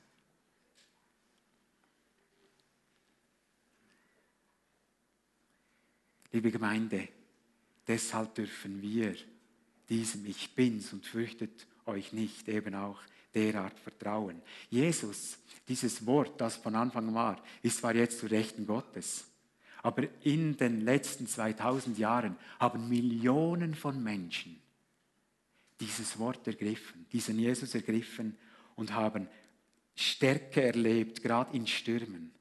Liebe 6.31 6.51
Gemeinde, 6.51 7.07
deshalb 7.87 8.35
dürfen 8.35 8.81
wir 8.81 9.15
diesem 9.89 10.25
Ich 10.27 10.53
Bin's 10.53 10.93
und 10.93 11.05
fürchtet 11.05 11.65
euch 11.85 12.13
nicht 12.13 12.47
eben 12.47 12.75
auch 12.75 12.99
derart 13.33 13.79
vertrauen. 13.79 14.41
Jesus, 14.69 15.39
dieses 15.67 16.05
Wort, 16.05 16.39
das 16.39 16.55
von 16.57 16.75
Anfang 16.75 17.13
war, 17.13 17.43
ist 17.63 17.79
zwar 17.79 17.95
jetzt 17.95 18.19
zu 18.19 18.27
Rechten 18.27 18.67
Gottes, 18.67 19.25
aber 19.81 20.07
in 20.23 20.57
den 20.57 20.81
letzten 20.81 21.25
2000 21.25 21.97
Jahren 21.97 22.35
haben 22.59 22.89
Millionen 22.89 23.73
von 23.73 24.03
Menschen 24.03 24.61
dieses 25.79 26.19
Wort 26.19 26.45
ergriffen, 26.45 27.05
diesen 27.11 27.39
Jesus 27.39 27.73
ergriffen 27.73 28.37
und 28.75 28.93
haben 28.93 29.27
Stärke 29.95 30.61
erlebt, 30.61 31.23
gerade 31.23 31.55
in 31.55 31.65
Stürmen. 31.65 32.31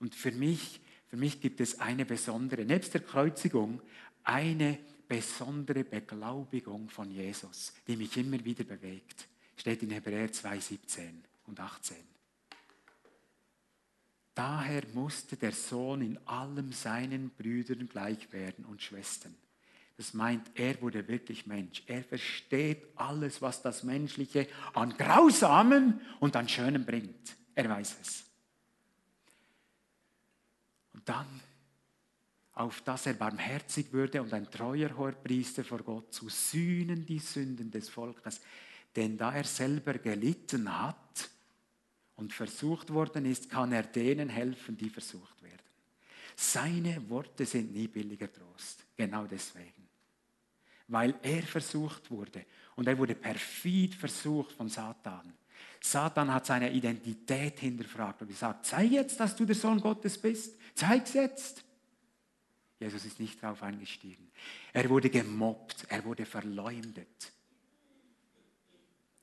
Und 0.00 0.14
für 0.14 0.32
mich 0.32 0.80
für 1.08 1.16
mich 1.16 1.40
gibt 1.40 1.60
es 1.60 1.80
eine 1.80 2.04
besondere, 2.04 2.64
nebst 2.64 2.92
der 2.94 3.00
Kreuzigung, 3.00 3.80
eine 4.24 4.78
besondere 5.08 5.84
Beglaubigung 5.84 6.90
von 6.90 7.10
Jesus, 7.10 7.72
die 7.86 7.96
mich 7.96 8.16
immer 8.18 8.44
wieder 8.44 8.64
bewegt. 8.64 9.26
Steht 9.56 9.82
in 9.82 9.90
Hebräer 9.90 10.30
2, 10.30 10.60
17 10.60 11.24
und 11.46 11.58
18. 11.58 11.96
Daher 14.34 14.82
musste 14.92 15.36
der 15.36 15.52
Sohn 15.52 16.02
in 16.02 16.18
allem 16.28 16.72
seinen 16.72 17.30
Brüdern 17.30 17.88
gleich 17.88 18.30
werden 18.32 18.66
und 18.66 18.82
Schwestern. 18.82 19.34
Das 19.96 20.14
meint, 20.14 20.48
er 20.54 20.80
wurde 20.80 21.08
wirklich 21.08 21.46
Mensch. 21.46 21.82
Er 21.86 22.04
versteht 22.04 22.86
alles, 22.94 23.42
was 23.42 23.62
das 23.62 23.82
Menschliche 23.82 24.46
an 24.74 24.96
Grausamen 24.96 26.00
und 26.20 26.36
an 26.36 26.48
Schönem 26.48 26.84
bringt. 26.84 27.36
Er 27.56 27.68
weiß 27.68 27.96
es 28.00 28.27
dann, 31.08 31.40
auf 32.52 32.80
dass 32.82 33.06
er 33.06 33.14
barmherzig 33.14 33.92
würde 33.92 34.20
und 34.20 34.32
ein 34.34 34.50
treuer 34.50 34.96
Hohepriester 34.96 35.64
vor 35.64 35.78
Gott 35.78 36.12
zu 36.12 36.28
sühnen 36.28 37.06
die 37.06 37.20
Sünden 37.20 37.70
des 37.70 37.88
Volkes. 37.88 38.40
Denn 38.96 39.16
da 39.16 39.32
er 39.34 39.44
selber 39.44 39.94
gelitten 39.94 40.68
hat 40.76 41.30
und 42.16 42.32
versucht 42.32 42.92
worden 42.92 43.26
ist, 43.26 43.48
kann 43.48 43.72
er 43.72 43.84
denen 43.84 44.28
helfen, 44.28 44.76
die 44.76 44.90
versucht 44.90 45.40
werden. 45.42 45.58
Seine 46.34 47.08
Worte 47.08 47.46
sind 47.46 47.72
nie 47.72 47.88
billiger 47.88 48.32
Trost. 48.32 48.84
Genau 48.96 49.26
deswegen. 49.26 49.88
Weil 50.88 51.14
er 51.22 51.42
versucht 51.42 52.10
wurde 52.10 52.44
und 52.76 52.88
er 52.88 52.98
wurde 52.98 53.14
perfid 53.14 53.94
versucht 53.94 54.52
von 54.52 54.68
Satan. 54.68 55.32
Satan 55.80 56.32
hat 56.32 56.46
seine 56.46 56.72
Identität 56.72 57.60
hinterfragt 57.60 58.22
und 58.22 58.28
gesagt, 58.28 58.66
sei 58.66 58.84
jetzt, 58.84 59.20
dass 59.20 59.36
du 59.36 59.44
der 59.44 59.54
Sohn 59.54 59.80
Gottes 59.80 60.18
bist. 60.18 60.56
Zeig's 60.78 61.12
jetzt. 61.14 61.64
Jesus 62.78 63.04
ist 63.04 63.18
nicht 63.18 63.42
darauf 63.42 63.64
eingestiegen. 63.64 64.30
Er 64.72 64.88
wurde 64.88 65.10
gemobbt, 65.10 65.86
er 65.88 66.04
wurde 66.04 66.24
verleumdet, 66.24 67.32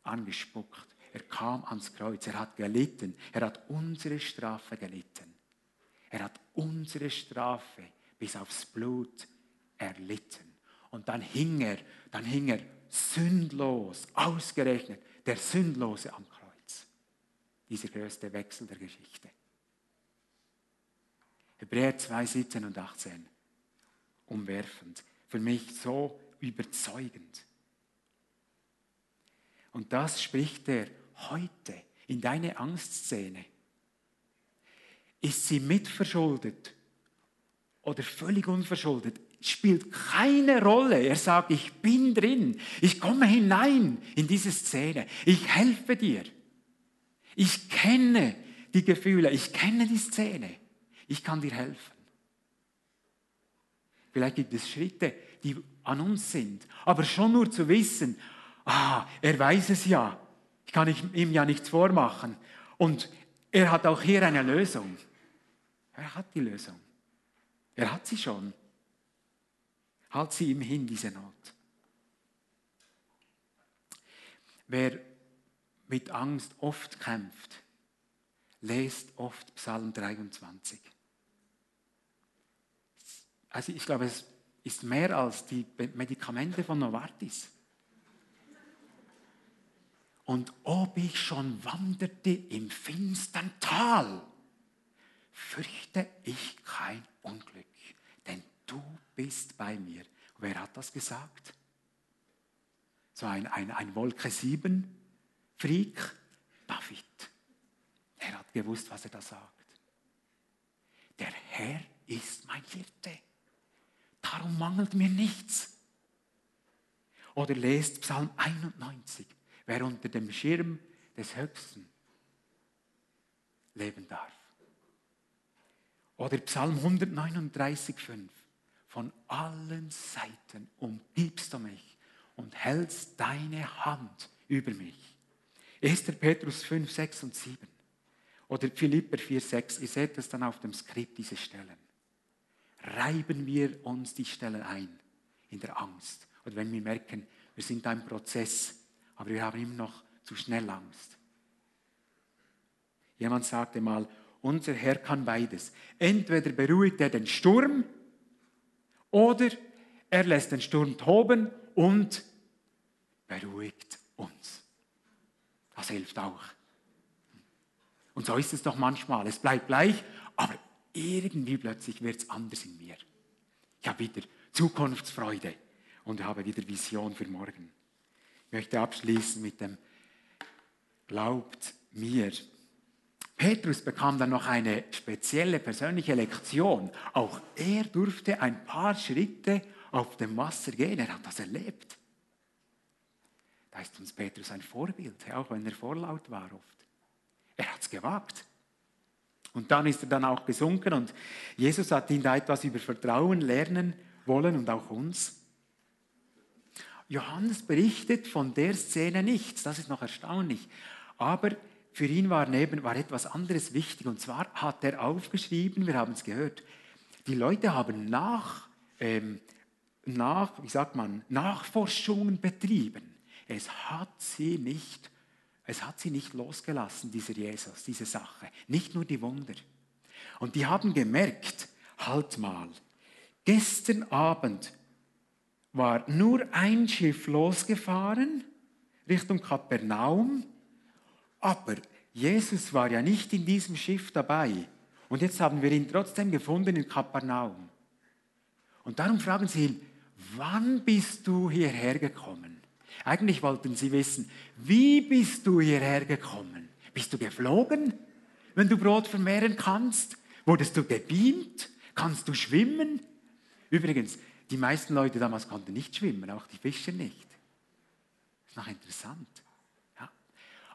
angespuckt. 0.04 0.88
Er 1.14 1.22
kam 1.22 1.64
ans 1.64 1.94
Kreuz, 1.94 2.28
er 2.28 2.40
hat 2.40 2.58
gelitten, 2.58 3.16
er 3.32 3.46
hat 3.46 3.70
unsere 3.70 4.20
Strafe 4.20 4.76
gelitten. 4.76 5.34
Er 6.10 6.24
hat 6.24 6.42
unsere 6.56 7.10
Strafe 7.10 7.84
bis 8.20 8.36
aufs 8.36 8.66
Blut 8.66 9.26
erlitten. 9.78 10.58
Und 10.92 11.08
dann 11.08 11.22
hing 11.22 11.62
er, 11.62 11.78
dann 12.12 12.26
hing 12.26 12.50
er 12.50 12.60
sündlos, 12.90 14.08
ausgerechnet, 14.14 15.02
der 15.26 15.38
Sündlose 15.38 16.14
am 16.14 16.28
Kreuz. 16.28 16.86
Dieser 17.70 17.88
größte 17.88 18.34
Wechsel 18.34 18.68
der 18.68 18.78
Geschichte. 18.78 19.30
Hebräer 21.58 21.98
2, 21.98 22.26
17 22.26 22.66
und 22.66 22.78
18. 22.78 23.26
Umwerfend. 24.28 25.04
Für 25.28 25.40
mich 25.40 25.80
so 25.82 26.20
überzeugend. 26.40 27.46
Und 29.72 29.92
das 29.92 30.22
spricht 30.22 30.68
er 30.70 30.88
heute 31.30 31.82
in 32.08 32.22
deine 32.22 32.58
Angstszene. 32.58 33.44
Ist 35.22 35.48
sie 35.48 35.60
mitverschuldet 35.60 36.74
oder 37.82 38.04
völlig 38.04 38.48
unverschuldet? 38.48 39.20
Spielt 39.42 39.92
keine 39.92 40.62
Rolle. 40.62 41.02
Er 41.02 41.16
sagt, 41.16 41.52
ich 41.52 41.74
bin 41.74 42.14
drin. 42.14 42.60
Ich 42.82 43.00
komme 43.00 43.28
hinein 43.28 43.98
in 44.16 44.28
diese 44.28 44.52
Szene. 44.52 45.08
Ich 45.26 45.48
helfe 45.48 45.96
dir. 45.96 46.24
Ich 47.36 47.70
kenne 47.70 48.36
die 48.74 48.86
Gefühle. 48.86 49.30
Ich 49.32 49.52
kenne 49.52 49.88
die 49.88 49.98
Szene. 49.98 50.56
Ich 51.08 51.24
kann 51.24 51.42
dir 51.42 51.54
helfen. 51.54 51.94
Vielleicht 54.12 54.38
gibt 54.38 54.54
es 54.54 54.70
Schritte, 54.70 55.14
die 55.44 55.58
an 55.84 56.00
uns 56.00 56.32
sind. 56.32 56.66
Aber 56.86 57.04
schon 57.04 57.34
nur 57.34 57.52
zu 57.52 57.68
wissen, 57.68 58.18
ah, 58.64 59.06
er 59.22 59.38
weiß 59.38 59.70
es 59.72 59.86
ja. 59.86 60.18
Ich 60.66 60.72
kann 60.72 60.94
ihm 61.14 61.32
ja 61.32 61.46
nichts 61.46 61.70
vormachen. 61.70 62.38
Und 62.78 63.10
er 63.52 63.72
hat 63.72 63.86
auch 63.86 64.02
hier 64.02 64.26
eine 64.26 64.42
Lösung. 64.42 64.98
Er 65.94 66.16
hat 66.16 66.34
die 66.34 66.40
Lösung. 66.40 66.80
Er 67.76 67.92
hat 67.92 68.08
sie 68.08 68.18
schon. 68.18 68.54
Halt 70.12 70.32
sie 70.32 70.52
ihm 70.52 70.62
hin, 70.62 70.88
diese 70.88 71.12
Not. 71.12 71.34
Wer 74.68 75.00
mit 75.88 76.10
Angst 76.10 76.56
oft 76.60 77.00
kämpft, 77.00 77.64
lest 78.62 79.10
oft 79.18 79.54
Psalm 79.56 79.94
23. 79.94 80.80
Also 83.56 83.72
ich 83.72 83.86
glaube, 83.86 84.04
es 84.04 84.26
ist 84.66 84.84
mehr 84.84 85.18
als 85.18 85.46
die 85.46 85.66
Medikamente 85.94 86.62
von 86.62 86.78
Novartis. 86.78 87.48
Und 90.26 90.52
ob 90.64 90.98
ich 90.98 91.18
schon 91.18 91.64
wanderte 91.64 92.32
im 92.32 92.70
finstern 92.70 93.54
Tal, 93.62 94.22
fürchte 95.32 96.06
ich 96.24 96.58
kein 96.66 97.02
Unglück, 97.22 97.66
denn 98.28 98.44
du 98.66 98.84
bist 99.16 99.56
bei 99.56 99.80
mir. 99.80 100.04
Wer 100.40 100.60
hat 100.60 100.76
das 100.76 100.92
gesagt? 100.92 101.54
So 103.14 103.26
ein, 103.26 103.48
ein, 103.48 103.72
ein 103.72 103.96
Wolke 103.96 104.30
7 104.30 104.94
Freak, 105.58 106.14
David. 106.68 107.06
gewusst, 108.52 108.90
was 108.90 109.06
er 109.06 109.12
da 109.12 109.22
sagt. 109.22 109.66
Der 111.18 111.32
Herr 111.52 111.80
ist 112.06 112.46
mein 112.48 112.62
Hirte. 112.66 113.18
Darum 114.32 114.58
mangelt 114.58 114.94
mir 114.94 115.10
nichts. 115.10 115.74
Oder 117.36 117.54
lest 117.54 118.02
Psalm 118.02 118.30
91, 118.38 119.26
wer 119.66 119.86
unter 119.86 120.10
dem 120.10 120.32
Schirm 120.32 120.80
des 121.18 121.36
Höchsten 121.36 121.88
leben 123.76 124.08
darf. 124.08 124.32
Oder 126.18 126.38
Psalm 126.40 126.78
139, 126.78 128.00
5. 128.00 128.32
Von 128.88 129.12
allen 129.28 129.92
Seiten 129.92 130.70
umgibst 130.80 131.54
du 131.54 131.60
mich 131.60 131.98
und 132.38 132.56
hältst 132.56 133.20
deine 133.20 133.86
Hand 133.86 134.30
über 134.48 134.72
mich. 134.72 135.16
1. 135.84 136.04
Petrus 136.18 136.64
5, 136.64 136.90
6 136.90 137.24
und 137.24 137.36
7. 137.36 137.68
Oder 138.48 138.72
Philipper 138.72 139.18
4, 139.18 139.42
6. 139.42 139.80
Ihr 139.80 139.88
seht 139.90 140.18
es 140.18 140.30
dann 140.30 140.44
auf 140.44 140.60
dem 140.62 140.74
Skript, 140.74 141.18
diese 141.18 141.36
Stellen. 141.36 141.85
Reiben 142.86 143.46
wir 143.46 143.86
uns 143.86 144.14
die 144.14 144.26
Stellen 144.26 144.62
ein 144.62 144.90
in 145.50 145.60
der 145.60 145.80
Angst. 145.80 146.28
Oder 146.46 146.58
wenn 146.58 146.72
wir 146.72 146.82
merken, 146.82 147.26
wir 147.56 147.64
sind 147.64 147.86
ein 147.88 148.06
Prozess, 148.06 148.76
aber 149.16 149.30
wir 149.32 149.44
haben 149.44 149.60
immer 149.60 149.76
noch 149.76 150.04
zu 150.24 150.36
schnell 150.36 150.70
Angst. 150.70 151.18
Jemand 153.18 153.46
sagte 153.46 153.82
mal, 153.82 154.08
unser 154.42 154.74
Herr 154.74 154.98
kann 154.98 155.26
beides. 155.26 155.72
Entweder 155.98 156.52
beruhigt 156.52 157.02
er 157.02 157.10
den 157.10 157.26
Sturm 157.26 157.84
oder 159.10 159.50
er 160.10 160.24
lässt 160.24 160.52
den 160.52 160.62
Sturm 160.62 160.98
toben 160.98 161.50
und 161.74 162.24
beruhigt 163.28 163.98
uns. 164.18 164.62
Das 165.76 165.90
hilft 165.90 166.20
auch. 166.20 166.44
Und 168.14 168.26
so 168.26 168.36
ist 168.36 168.54
es 168.54 168.62
doch 168.62 168.76
manchmal. 168.76 169.28
Es 169.28 169.40
bleibt 169.40 169.68
gleich, 169.68 170.04
aber 170.36 170.56
irgendwie 170.96 171.58
plötzlich 171.58 172.02
wird 172.02 172.22
es 172.22 172.30
anders 172.30 172.66
in 172.66 172.78
mir. 172.78 172.96
Ich 173.82 173.88
habe 173.88 174.00
wieder 174.00 174.22
Zukunftsfreude 174.52 175.54
und 176.06 176.24
habe 176.24 176.46
wieder 176.46 176.68
Vision 176.68 177.14
für 177.14 177.28
morgen. 177.28 177.72
Ich 178.48 178.54
möchte 178.54 178.80
abschließen 178.80 179.42
mit 179.42 179.62
dem 179.62 179.78
Glaubt 181.08 181.74
mir, 181.92 182.32
Petrus 183.38 183.82
bekam 183.82 184.18
dann 184.18 184.30
noch 184.30 184.48
eine 184.48 184.86
spezielle 184.92 185.60
persönliche 185.60 186.16
Lektion. 186.16 186.90
Auch 187.14 187.42
er 187.56 187.84
durfte 187.84 188.42
ein 188.42 188.66
paar 188.66 188.96
Schritte 188.96 189.62
auf 189.92 190.18
dem 190.18 190.38
Wasser 190.38 190.72
gehen. 190.72 191.00
Er 191.00 191.14
hat 191.14 191.26
das 191.26 191.40
erlebt. 191.40 191.98
Da 193.72 193.82
ist 193.82 194.00
uns 194.00 194.14
Petrus 194.14 194.52
ein 194.52 194.62
Vorbild, 194.62 195.16
auch 195.34 195.52
wenn 195.52 195.66
er 195.66 195.74
vorlaut 195.74 196.30
war 196.32 196.46
oft. 196.54 196.86
Er 197.58 197.74
hat 197.74 197.82
es 197.82 197.90
gewagt. 197.90 198.46
Und 199.56 199.72
dann 199.72 199.88
ist 199.88 200.04
er 200.04 200.10
dann 200.10 200.26
auch 200.26 200.46
gesunken 200.46 200.94
und 200.94 201.14
Jesus 201.58 201.92
hat 201.92 202.12
ihn 202.12 202.22
da 202.22 202.36
etwas 202.36 202.64
über 202.64 202.78
Vertrauen 202.78 203.42
lernen 203.42 203.94
wollen 204.26 204.56
und 204.56 204.70
auch 204.70 204.90
uns. 204.90 205.38
Johannes 207.08 207.64
berichtet 207.64 208.28
von 208.28 208.54
der 208.54 208.74
Szene 208.74 209.24
nichts, 209.24 209.64
das 209.64 209.80
ist 209.80 209.90
noch 209.90 210.02
erstaunlich. 210.02 210.68
Aber 211.18 211.52
für 211.94 212.06
ihn 212.06 212.30
war, 212.30 212.48
neben, 212.48 212.84
war 212.84 212.98
etwas 212.98 213.26
anderes 213.26 213.74
wichtig. 213.74 214.06
Und 214.06 214.20
zwar 214.20 214.52
hat 214.54 214.84
er 214.84 215.02
aufgeschrieben, 215.02 215.88
wir 215.88 215.94
haben 215.94 216.12
es 216.12 216.26
gehört, 216.26 216.64
die 217.28 217.36
Leute 217.36 217.74
haben 217.74 218.06
nach, 218.06 218.68
ähm, 219.00 219.40
nach, 220.04 220.62
wie 220.62 220.68
sagt 220.68 220.96
man, 220.96 221.24
Nachforschungen 221.30 222.42
betrieben. 222.42 223.16
Es 223.48 223.70
hat 223.90 224.10
sie 224.18 224.58
nicht, 224.58 225.10
es 225.66 225.84
hat 225.84 226.00
sie 226.00 226.12
nicht 226.12 226.34
losgelassen, 226.34 227.12
dieser 227.12 227.34
Jesus, 227.34 227.84
diese 227.84 228.06
Sache. 228.06 228.50
Nicht 228.68 228.96
nur 228.96 229.06
die 229.06 229.22
Wunder. 229.22 229.56
Und 230.40 230.56
die 230.56 230.66
haben 230.66 230.94
gemerkt, 230.94 231.68
halt 231.98 232.38
mal, 232.38 232.70
gestern 233.44 234.04
Abend 234.12 234.74
war 235.74 236.10
nur 236.10 236.48
ein 236.52 236.88
Schiff 236.88 237.28
losgefahren 237.28 238.44
Richtung 239.08 239.40
Kapernaum 239.40 240.46
aber 241.46 241.76
Jesus 242.12 242.74
war 242.74 242.90
ja 242.90 243.04
nicht 243.04 243.32
in 243.32 243.46
diesem 243.46 243.76
Schiff 243.76 244.10
dabei. 244.12 244.52
Und 245.10 245.22
jetzt 245.22 245.40
haben 245.40 245.62
wir 245.62 245.72
ihn 245.72 245.88
trotzdem 245.88 246.32
gefunden 246.32 246.76
in 246.76 246.88
Kapernaum. 246.88 247.70
Und 248.84 248.98
darum 248.98 249.20
fragen 249.20 249.48
sie 249.48 249.66
ihn, 249.66 249.82
wann 250.36 250.84
bist 250.84 251.28
du 251.28 251.52
hierher 251.52 252.00
gekommen? 252.00 252.55
Eigentlich 253.06 253.42
wollten 253.42 253.76
sie 253.76 253.92
wissen, 253.92 254.30
wie 254.58 255.00
bist 255.00 255.48
du 255.48 255.62
hierher 255.62 256.04
gekommen? 256.04 256.68
Bist 256.94 257.14
du 257.14 257.18
geflogen, 257.18 257.94
wenn 258.56 258.68
du 258.68 258.78
Brot 258.78 259.08
vermehren 259.08 259.56
kannst? 259.56 260.18
Wurdest 260.46 260.76
du 260.76 260.84
gebeamt? 260.84 261.70
Kannst 261.94 262.28
du 262.28 262.34
schwimmen? 262.34 263.00
Übrigens, 263.70 264.18
die 264.50 264.58
meisten 264.58 264.94
Leute 264.94 265.20
damals 265.20 265.48
konnten 265.48 265.72
nicht 265.72 265.96
schwimmen, 265.96 266.30
auch 266.30 266.48
die 266.48 266.58
Fischer 266.58 266.92
nicht. 266.92 267.28
Das 268.44 268.50
ist 268.52 268.58
noch 268.58 268.68
interessant. 268.68 269.28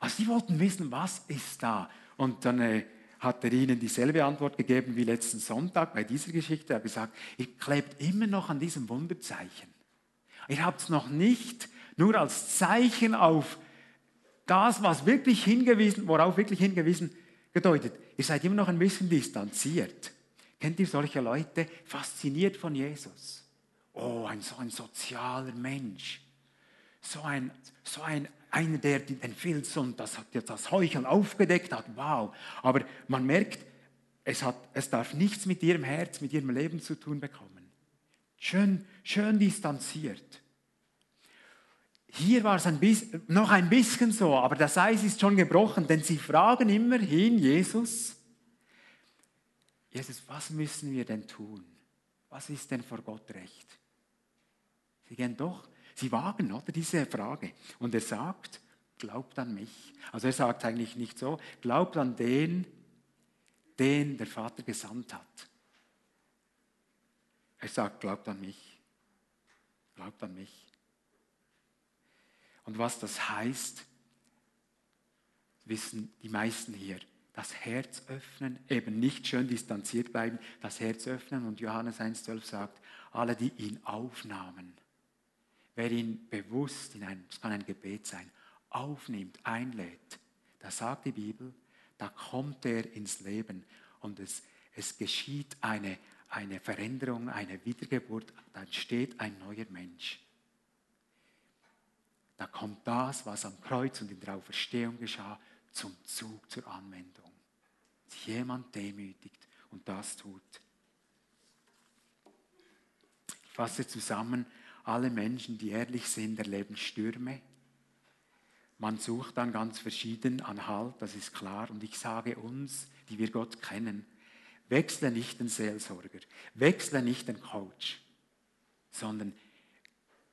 Also 0.01 0.16
sie 0.16 0.27
wollten 0.29 0.59
wissen, 0.59 0.90
was 0.90 1.23
ist 1.29 1.62
da? 1.62 1.90
Und 2.16 2.45
dann 2.45 2.59
äh, 2.61 2.85
hat 3.21 3.45
er 3.45 3.53
ihnen 3.53 3.79
dieselbe 3.79 4.25
Antwort 4.25 4.57
gegeben 4.57 4.97
wie 4.97 5.05
letzten 5.05 5.38
Sonntag 5.38 5.93
bei 5.93 6.05
dieser 6.05 6.33
Geschichte. 6.33 6.73
Er 6.73 6.77
hat 6.77 6.83
gesagt, 6.83 7.14
ihr 7.37 7.55
klebt 7.59 8.01
immer 8.01 8.27
noch 8.27 8.49
an 8.49 8.59
diesem 8.59 8.88
Wunderzeichen. 8.88 9.69
Ihr 10.49 10.64
habt 10.64 10.81
es 10.81 10.88
noch 10.88 11.09
nicht 11.09 11.69
nur 12.01 12.17
als 12.17 12.57
Zeichen 12.57 13.15
auf 13.15 13.59
das, 14.47 14.83
was 14.83 15.07
wirklich 15.07 15.45
hingewiesen, 15.45 16.09
worauf 16.09 16.37
wirklich 16.37 16.59
hingewiesen 16.59 17.15
gedeutet. 17.53 17.93
Ihr 18.17 18.25
seid 18.25 18.43
immer 18.45 18.57
noch 18.57 18.69
ein 18.69 18.79
bisschen 18.79 19.09
distanziert. 19.09 20.11
Kennt 20.59 20.81
ihr 20.81 20.87
solche 20.87 21.21
Leute? 21.21 21.67
Fasziniert 21.85 22.57
von 22.57 22.75
Jesus. 22.75 23.45
Oh, 23.93 24.25
ein 24.27 24.41
so 24.41 24.57
ein 24.57 24.71
sozialer 24.71 25.53
Mensch. 25.53 26.23
So 27.01 27.23
ein, 27.23 27.51
so 27.85 28.03
ein 28.03 28.29
einer, 28.51 28.79
der 28.79 29.01
den 29.01 29.35
Filz 29.35 29.77
und 29.77 30.01
das, 30.01 30.19
das 30.33 30.71
Heucheln 30.71 31.07
aufgedeckt 31.07 31.73
hat, 31.73 31.85
wow. 31.95 32.35
Aber 32.63 32.85
man 33.09 33.25
merkt, 33.25 33.65
es, 34.25 34.43
hat, 34.43 34.57
es 34.75 34.91
darf 34.91 35.15
nichts 35.15 35.47
mit 35.47 35.63
ihrem 35.63 35.85
Herz, 35.85 36.21
mit 36.21 36.33
ihrem 36.33 36.51
Leben 36.51 36.81
zu 36.81 36.99
tun 36.99 37.21
bekommen. 37.21 37.71
Schön, 38.37 38.87
schön 39.03 39.39
distanziert. 39.39 40.39
Hier 42.12 42.42
war 42.42 42.57
es 42.57 42.66
ein 42.66 42.79
bisschen, 42.79 43.23
noch 43.29 43.51
ein 43.51 43.68
bisschen 43.68 44.12
so, 44.12 44.35
aber 44.35 44.57
das 44.57 44.77
Eis 44.77 45.05
ist 45.05 45.20
schon 45.20 45.37
gebrochen, 45.37 45.87
denn 45.87 46.03
sie 46.03 46.18
fragen 46.18 46.68
immerhin 46.68 47.38
Jesus, 47.38 48.16
Jesus, 49.92 50.23
was 50.27 50.51
müssen 50.51 50.92
wir 50.92 51.05
denn 51.05 51.27
tun? 51.27 51.64
Was 52.29 52.49
ist 52.51 52.70
denn 52.70 52.83
vor 52.83 52.99
Gott 53.03 53.29
recht? 53.31 53.66
Sie 55.09 55.16
gehen 55.16 55.37
doch 55.37 55.68
Sie 56.01 56.11
wagen 56.11 56.51
oder 56.53 56.73
diese 56.73 57.05
Frage. 57.05 57.53
Und 57.79 57.94
er 57.94 58.01
sagt, 58.01 58.61
glaubt 58.96 59.38
an 59.38 59.55
mich. 59.55 59.92
Also 60.12 60.29
er 60.29 60.33
sagt 60.33 60.64
eigentlich 60.64 60.96
nicht 60.96 61.18
so, 61.18 61.38
glaubt 61.61 61.99
an 61.99 62.16
den, 62.16 62.66
den 63.79 64.16
der 64.16 64.27
Vater 64.27 64.62
gesandt 64.62 65.12
hat. 65.12 65.49
Er 67.59 67.68
sagt, 67.68 68.01
glaubt 68.01 68.27
an 68.29 68.40
mich. 68.40 68.81
Glaubt 69.94 70.23
an 70.23 70.35
mich. 70.35 70.70
Und 72.71 72.79
was 72.79 73.01
das 73.01 73.29
heißt, 73.29 73.85
wissen 75.65 76.15
die 76.23 76.29
meisten 76.29 76.73
hier. 76.73 77.01
Das 77.33 77.53
Herz 77.53 78.05
öffnen, 78.07 78.61
eben 78.69 79.01
nicht 79.01 79.27
schön 79.27 79.49
distanziert 79.49 80.13
bleiben, 80.13 80.39
das 80.61 80.79
Herz 80.79 81.09
öffnen. 81.09 81.49
Und 81.49 81.59
Johannes 81.59 81.99
1,12 81.99 82.45
sagt, 82.45 82.81
alle, 83.11 83.35
die 83.35 83.49
ihn 83.57 83.81
aufnahmen, 83.83 84.73
wer 85.75 85.91
ihn 85.91 86.29
bewusst 86.31 86.95
in 86.95 87.03
ein, 87.03 87.25
das 87.29 87.41
kann 87.41 87.51
ein 87.51 87.67
Gebet 87.67 88.07
sein, 88.07 88.31
aufnimmt, 88.69 89.41
einlädt, 89.43 90.21
da 90.61 90.71
sagt 90.71 91.07
die 91.07 91.13
Bibel, 91.13 91.53
da 91.99 92.07
kommt 92.07 92.65
er 92.67 92.95
ins 92.95 93.19
Leben 93.19 93.65
und 93.99 94.21
es, 94.21 94.45
es 94.77 94.97
geschieht 94.97 95.57
eine, 95.61 95.99
eine 96.29 96.61
Veränderung, 96.61 97.31
eine 97.31 97.65
Wiedergeburt, 97.65 98.33
da 98.53 98.61
entsteht 98.61 99.19
ein 99.19 99.37
neuer 99.41 99.67
Mensch. 99.71 100.21
Da 102.40 102.46
kommt 102.46 102.87
das, 102.87 103.26
was 103.26 103.44
am 103.44 103.61
Kreuz 103.61 104.00
und 104.00 104.11
in 104.11 104.18
der 104.18 104.35
Auferstehung 104.35 104.98
geschah, 104.98 105.38
zum 105.72 105.94
Zug, 106.07 106.50
zur 106.50 106.66
Anwendung. 106.68 107.31
Dass 108.07 108.24
jemand 108.24 108.74
demütigt 108.74 109.46
und 109.70 109.87
das 109.87 110.16
tut. 110.16 110.40
Ich 113.29 113.50
fasse 113.53 113.87
zusammen, 113.87 114.46
alle 114.85 115.11
Menschen, 115.11 115.59
die 115.59 115.68
ehrlich 115.68 116.09
sind, 116.09 116.38
erleben 116.38 116.79
Stürme. 116.79 117.42
Man 118.79 118.96
sucht 118.96 119.37
dann 119.37 119.53
ganz 119.53 119.79
verschieden 119.79 120.40
an 120.40 120.66
Halt, 120.66 120.94
das 121.00 121.14
ist 121.14 121.35
klar. 121.35 121.70
Und 121.70 121.85
ich 121.85 121.98
sage 121.98 122.37
uns, 122.37 122.87
die 123.11 123.18
wir 123.18 123.31
Gott 123.31 123.61
kennen, 123.61 124.07
wechsle 124.70 125.11
nicht 125.11 125.40
den 125.40 125.48
Seelsorger, 125.48 126.20
wechsle 126.55 127.03
nicht 127.03 127.29
den 127.29 127.42
Coach, 127.42 128.00
sondern 128.90 129.35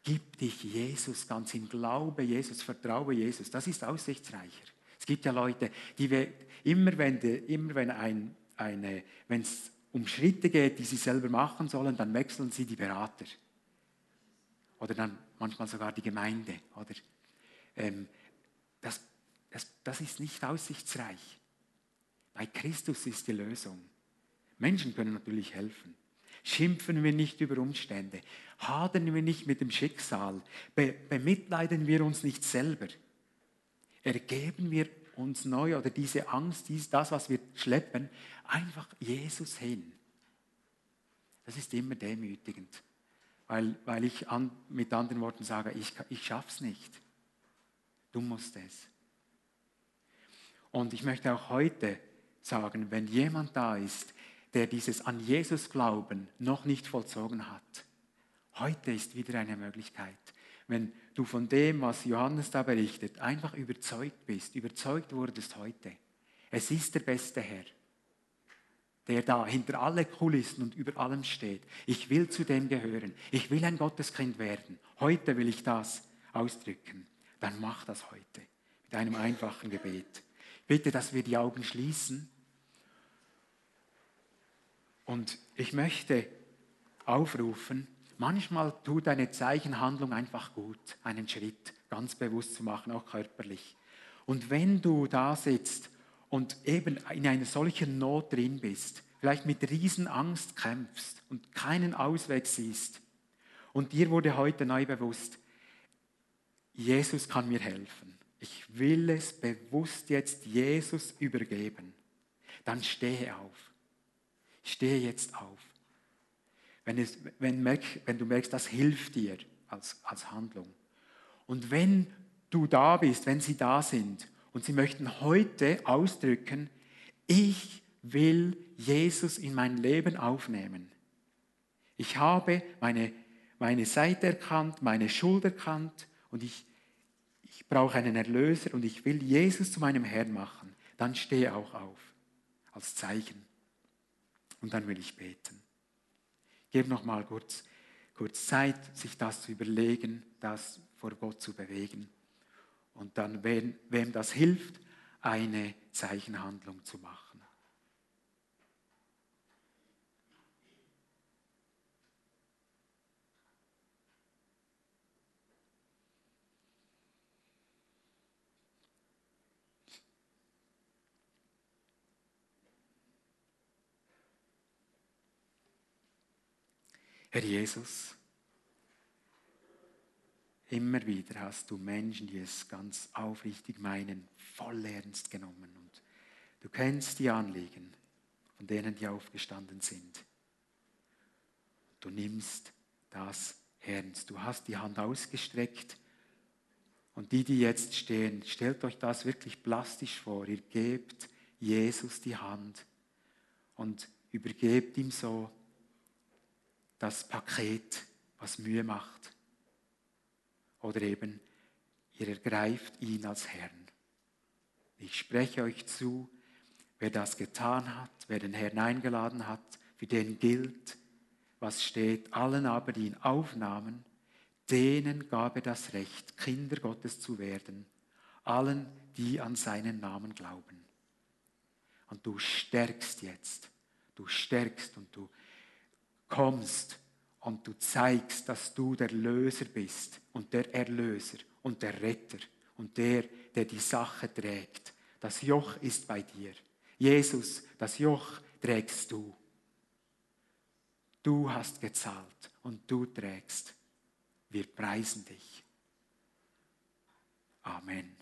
gib 0.08 0.38
dich 0.38 0.64
Jesus 0.64 1.28
ganz 1.28 1.54
im 1.54 1.68
Glaube, 1.68 2.24
Jesus, 2.24 2.62
vertraue 2.62 3.14
Jesus. 3.14 3.52
Das 3.52 3.68
ist 3.68 3.84
aussichtsreicher. 3.84 4.64
Es 4.98 5.06
gibt 5.06 5.26
ja 5.26 5.34
Leute, 5.34 5.70
die 5.98 6.30
immer 6.64 6.98
wenn, 6.98 7.20
immer 7.20 7.76
wenn 7.76 7.92
ein, 7.92 8.34
eine, 8.56 9.04
wenn 9.28 9.42
es 9.42 9.70
um 9.92 10.08
Schritte 10.08 10.50
geht, 10.50 10.80
die 10.80 10.86
sie 10.86 10.96
selber 10.96 11.28
machen 11.28 11.68
sollen, 11.68 11.98
dann 11.98 12.14
wechseln 12.14 12.52
sie 12.52 12.64
die 12.64 12.78
Berater. 12.78 13.26
Oder 14.80 14.96
dann 14.96 15.18
manchmal 15.40 15.68
sogar 15.68 15.92
die 15.92 16.02
Gemeinde. 16.02 16.54
Oder, 16.78 16.96
ähm, 17.76 18.08
das, 18.80 19.02
das, 19.50 19.68
das 19.84 20.00
ist 20.00 20.22
nicht 20.22 20.42
aussichtsreich. 20.42 21.38
Bei 22.34 22.46
Christus 22.46 23.06
ist 23.08 23.28
die 23.28 23.34
Lösung. 23.34 23.82
Menschen 24.58 24.96
können 24.96 25.14
natürlich 25.14 25.54
helfen. 25.54 25.96
Schimpfen 26.48 27.04
wir 27.04 27.12
nicht 27.12 27.42
über 27.42 27.58
Umstände. 27.58 28.22
Hadern 28.60 29.14
wir 29.14 29.22
nicht 29.22 29.48
mit 29.48 29.60
dem 29.60 29.70
Schicksal. 29.70 30.42
Be 30.76 30.94
bemitleiden 30.94 31.88
wir 31.88 32.06
uns 32.06 32.24
nicht 32.24 32.42
selber. 32.42 32.88
Ergeben 34.02 34.72
wir 34.72 34.88
uns 35.18 35.44
neu 35.44 35.78
oder 35.78 35.90
diese 35.90 36.30
Angst, 36.30 36.70
dies, 36.70 36.90
das, 36.90 37.12
was 37.12 37.30
wir 37.30 37.40
schleppen, 37.54 38.10
einfach 38.46 38.88
Jesus 38.98 39.58
hin. 39.58 39.92
Das 41.44 41.58
ist 41.58 41.74
immer 41.74 41.96
demütigend, 41.96 42.82
weil, 43.48 43.76
weil 43.84 44.06
ich 44.06 44.30
an, 44.30 44.50
mit 44.70 44.94
anderen 44.94 45.22
Worten 45.22 45.44
sage, 45.44 45.74
ich, 45.74 45.92
ich 46.08 46.26
schaff's 46.26 46.62
nicht. 46.62 46.94
Du 48.14 48.22
musst 48.22 48.56
es. 48.56 48.88
Und 50.72 50.94
ich 50.94 51.04
möchte 51.04 51.34
auch 51.34 51.50
heute 51.50 52.00
sagen, 52.42 52.90
wenn 52.90 53.08
jemand 53.08 53.54
da 53.54 53.76
ist, 53.76 54.14
der 54.58 54.66
dieses 54.66 55.06
an 55.06 55.20
Jesus 55.20 55.70
Glauben 55.70 56.30
noch 56.40 56.66
nicht 56.66 56.88
vollzogen 56.88 57.52
hat, 57.52 57.86
heute 58.56 58.92
ist 58.92 59.14
wieder 59.14 59.38
eine 59.38 59.56
Möglichkeit. 59.56 60.18
Wenn 60.68 60.94
du 61.14 61.26
von 61.26 61.48
dem, 61.48 61.82
was 61.82 62.06
Johannes 62.06 62.50
da 62.50 62.64
berichtet, 62.64 63.20
einfach 63.20 63.54
überzeugt 63.54 64.26
bist, 64.26 64.56
überzeugt 64.56 65.14
wurdest 65.14 65.58
heute. 65.58 65.92
Es 66.50 66.72
ist 66.72 66.96
der 66.96 67.02
beste 67.02 67.40
Herr, 67.40 67.66
der 69.06 69.22
da 69.22 69.46
hinter 69.46 69.80
alle 69.80 70.06
Kulissen 70.06 70.64
und 70.64 70.74
über 70.76 70.98
allem 70.98 71.24
steht. 71.24 71.62
Ich 71.86 72.10
will 72.10 72.28
zu 72.28 72.44
dem 72.44 72.68
gehören. 72.68 73.14
Ich 73.30 73.52
will 73.52 73.64
ein 73.64 73.78
Gotteskind 73.78 74.40
werden. 74.40 74.80
Heute 75.00 75.38
will 75.38 75.50
ich 75.50 75.62
das 75.62 76.02
ausdrücken. 76.34 77.06
Dann 77.40 77.62
mach 77.62 77.86
das 77.86 78.10
heute 78.10 78.42
mit 78.86 78.96
einem 78.96 79.14
einfachen 79.14 79.70
Gebet. 79.70 80.24
Bitte, 80.66 80.90
dass 80.90 81.14
wir 81.14 81.22
die 81.22 81.38
Augen 81.38 81.64
schließen 81.64 82.32
und 85.08 85.40
ich 85.56 85.74
möchte 85.74 86.28
aufrufen, 87.06 87.88
manchmal 88.18 88.74
tut 88.84 89.08
eine 89.08 89.32
Zeichenhandlung 89.32 90.14
einfach 90.14 90.54
gut, 90.54 90.80
einen 91.04 91.28
Schritt 91.28 91.74
ganz 91.90 92.14
bewusst 92.14 92.54
zu 92.56 92.64
machen, 92.64 92.92
auch 92.92 93.06
körperlich. 93.06 93.76
Und 94.26 94.50
wenn 94.50 94.82
du 94.82 95.08
da 95.08 95.36
sitzt 95.36 95.90
und 96.30 96.58
eben 96.66 96.98
in 97.12 97.26
einer 97.26 97.46
solchen 97.46 97.98
Not 97.98 98.34
drin 98.34 98.60
bist, 98.60 99.02
vielleicht 99.20 99.46
mit 99.46 99.68
Riesenangst 99.70 100.58
kämpfst 100.58 101.24
und 101.30 101.56
keinen 101.56 101.96
Ausweg 101.96 102.46
siehst, 102.46 103.02
und 103.72 103.94
dir 103.94 104.10
wurde 104.10 104.36
heute 104.36 104.66
neu 104.66 104.86
bewusst, 104.86 105.38
Jesus 106.74 107.30
kann 107.30 107.48
mir 107.48 107.60
helfen. 107.60 108.18
Ich 108.40 108.66
will 108.78 109.10
es 109.10 109.32
bewusst 109.32 110.10
jetzt 110.10 110.46
Jesus 110.46 111.14
übergeben. 111.20 111.94
Dann 112.66 112.84
stehe 112.84 113.36
auf 113.38 113.67
Stehe 114.68 115.00
jetzt 115.00 115.36
auf. 115.36 115.60
Wenn, 116.84 116.98
es, 116.98 117.18
wenn, 117.40 117.64
merk, 117.64 117.84
wenn 118.06 118.18
du 118.18 118.26
merkst, 118.26 118.52
das 118.52 118.68
hilft 118.68 119.16
dir 119.16 119.38
als, 119.68 120.00
als 120.04 120.32
Handlung. 120.32 120.74
Und 121.46 121.72
wenn 121.72 122.08
du 122.50 122.68
da 122.68 122.98
bist, 122.98 123.26
wenn 123.26 123.42
sie 123.42 123.56
da 123.56 123.82
sind 123.82 124.28
und 124.54 124.66
sie 124.66 124.74
möchten 124.74 125.22
heute 125.22 125.80
ausdrücken, 125.86 126.70
ich 127.28 127.82
will 128.02 128.58
Jesus 128.78 129.38
in 129.38 129.54
mein 129.54 129.78
Leben 129.78 130.18
aufnehmen. 130.18 130.92
Ich 131.98 132.18
habe 132.18 132.62
meine, 132.80 133.12
meine 133.60 133.86
Seite 133.86 134.28
erkannt, 134.28 134.82
meine 134.82 135.10
Schuld 135.10 135.46
erkannt 135.46 136.08
und 136.30 136.44
ich, 136.44 136.66
ich 137.44 137.68
brauche 137.68 137.98
einen 137.98 138.16
Erlöser 138.16 138.74
und 138.74 138.86
ich 138.86 139.04
will 139.06 139.24
Jesus 139.24 139.72
zu 139.72 139.80
meinem 139.80 140.04
Herrn 140.04 140.32
machen. 140.32 140.76
Dann 140.98 141.16
stehe 141.16 141.56
auch 141.56 141.74
auf 141.74 142.00
als 142.72 142.96
Zeichen. 142.96 143.47
Und 144.62 144.74
dann 144.74 144.88
will 144.88 144.98
ich 144.98 145.16
beten. 145.16 145.62
Gib 146.72 146.88
noch 146.88 147.06
mal 147.06 147.26
kurz, 147.26 147.64
kurz 148.14 148.46
Zeit, 148.48 148.96
sich 148.96 149.18
das 149.18 149.42
zu 149.42 149.52
überlegen, 149.52 150.24
das 150.40 150.80
vor 150.98 151.12
Gott 151.12 151.42
zu 151.42 151.54
bewegen. 151.54 152.10
Und 152.94 153.18
dann, 153.18 153.44
wem, 153.44 153.76
wem 153.90 154.12
das 154.12 154.32
hilft, 154.32 154.80
eine 155.22 155.76
Zeichenhandlung 155.92 156.84
zu 156.84 156.98
machen. 156.98 157.27
Herr 177.30 177.44
Jesus, 177.44 178.16
immer 180.70 181.06
wieder 181.06 181.42
hast 181.42 181.70
du 181.70 181.78
Menschen, 181.78 182.28
die 182.28 182.40
es 182.40 182.68
ganz 182.68 183.10
aufrichtig 183.14 183.80
meinen, 183.80 184.28
voll 184.56 184.86
ernst 184.86 185.30
genommen. 185.30 185.70
Und 185.76 186.02
du 186.62 186.70
kennst 186.70 187.20
die 187.20 187.30
Anliegen 187.30 187.94
von 188.56 188.66
denen, 188.66 188.96
die 188.96 189.08
aufgestanden 189.08 189.82
sind. 189.82 190.24
Du 192.00 192.10
nimmst 192.10 192.72
das 193.10 193.56
ernst. 193.82 194.30
Du 194.30 194.42
hast 194.42 194.68
die 194.68 194.78
Hand 194.78 194.98
ausgestreckt. 194.98 195.98
Und 197.14 197.32
die, 197.32 197.44
die 197.44 197.60
jetzt 197.60 197.96
stehen, 197.96 198.44
stellt 198.46 198.84
euch 198.84 198.98
das 198.98 199.26
wirklich 199.26 199.64
plastisch 199.64 200.20
vor. 200.20 200.48
Ihr 200.48 200.62
gebt 200.62 201.28
Jesus 201.60 202.22
die 202.22 202.38
Hand 202.38 202.86
und 203.76 204.08
übergebt 204.32 204.98
ihm 204.98 205.12
so 205.12 205.52
das 207.00 207.28
Paket, 207.28 208.04
was 208.40 208.60
Mühe 208.60 208.84
macht. 208.84 209.32
Oder 210.82 211.02
eben, 211.02 211.40
ihr 212.14 212.30
ergreift 212.30 213.02
ihn 213.02 213.26
als 213.26 213.48
Herrn. 213.48 213.88
Ich 215.00 215.18
spreche 215.18 215.64
euch 215.64 215.86
zu, 215.86 216.30
wer 217.00 217.10
das 217.10 217.38
getan 217.38 217.96
hat, 217.96 218.12
wer 218.28 218.40
den 218.40 218.54
Herrn 218.54 218.80
eingeladen 218.80 219.48
hat, 219.48 219.80
für 219.98 220.08
den 220.08 220.40
gilt, 220.40 220.98
was 221.60 221.84
steht, 221.84 222.34
allen 222.34 222.66
aber, 222.66 222.94
die 222.94 223.08
ihn 223.08 223.16
aufnahmen, 223.16 224.04
denen 224.70 225.28
gab 225.30 225.56
er 225.56 225.62
das 225.62 225.94
Recht, 225.94 226.38
Kinder 226.38 226.78
Gottes 226.78 227.20
zu 227.20 227.40
werden, 227.40 227.86
allen, 228.44 228.86
die 229.16 229.40
an 229.40 229.56
seinen 229.56 230.00
Namen 230.00 230.36
glauben. 230.36 230.86
Und 232.08 232.26
du 232.26 232.38
stärkst 232.38 233.22
jetzt, 233.22 233.70
du 234.16 234.28
stärkst 234.28 234.98
und 234.98 235.16
du 235.16 235.30
kommst 236.28 237.00
und 237.40 237.66
du 237.66 237.74
zeigst, 237.78 238.50
dass 238.50 238.74
du 238.74 238.96
der 238.96 239.10
Löser 239.10 239.66
bist 239.66 240.20
und 240.34 240.52
der 240.54 240.74
Erlöser 240.74 241.38
und 241.64 241.82
der 241.82 242.02
Retter 242.02 242.40
und 242.78 242.98
der, 242.98 243.24
der 243.56 243.66
die 243.66 243.80
Sache 243.80 244.34
trägt. 244.34 244.94
Das 245.20 245.42
Joch 245.42 245.78
ist 245.82 246.08
bei 246.08 246.22
dir. 246.22 246.54
Jesus, 246.98 247.64
das 247.78 247.98
Joch 247.98 248.40
trägst 248.62 249.12
du. 249.12 249.36
Du 251.24 251.52
hast 251.52 251.82
gezahlt 251.82 252.52
und 252.64 252.90
du 252.90 253.06
trägst. 253.06 253.74
Wir 254.50 254.66
preisen 254.66 255.26
dich. 255.26 255.64
Amen. 257.64 258.17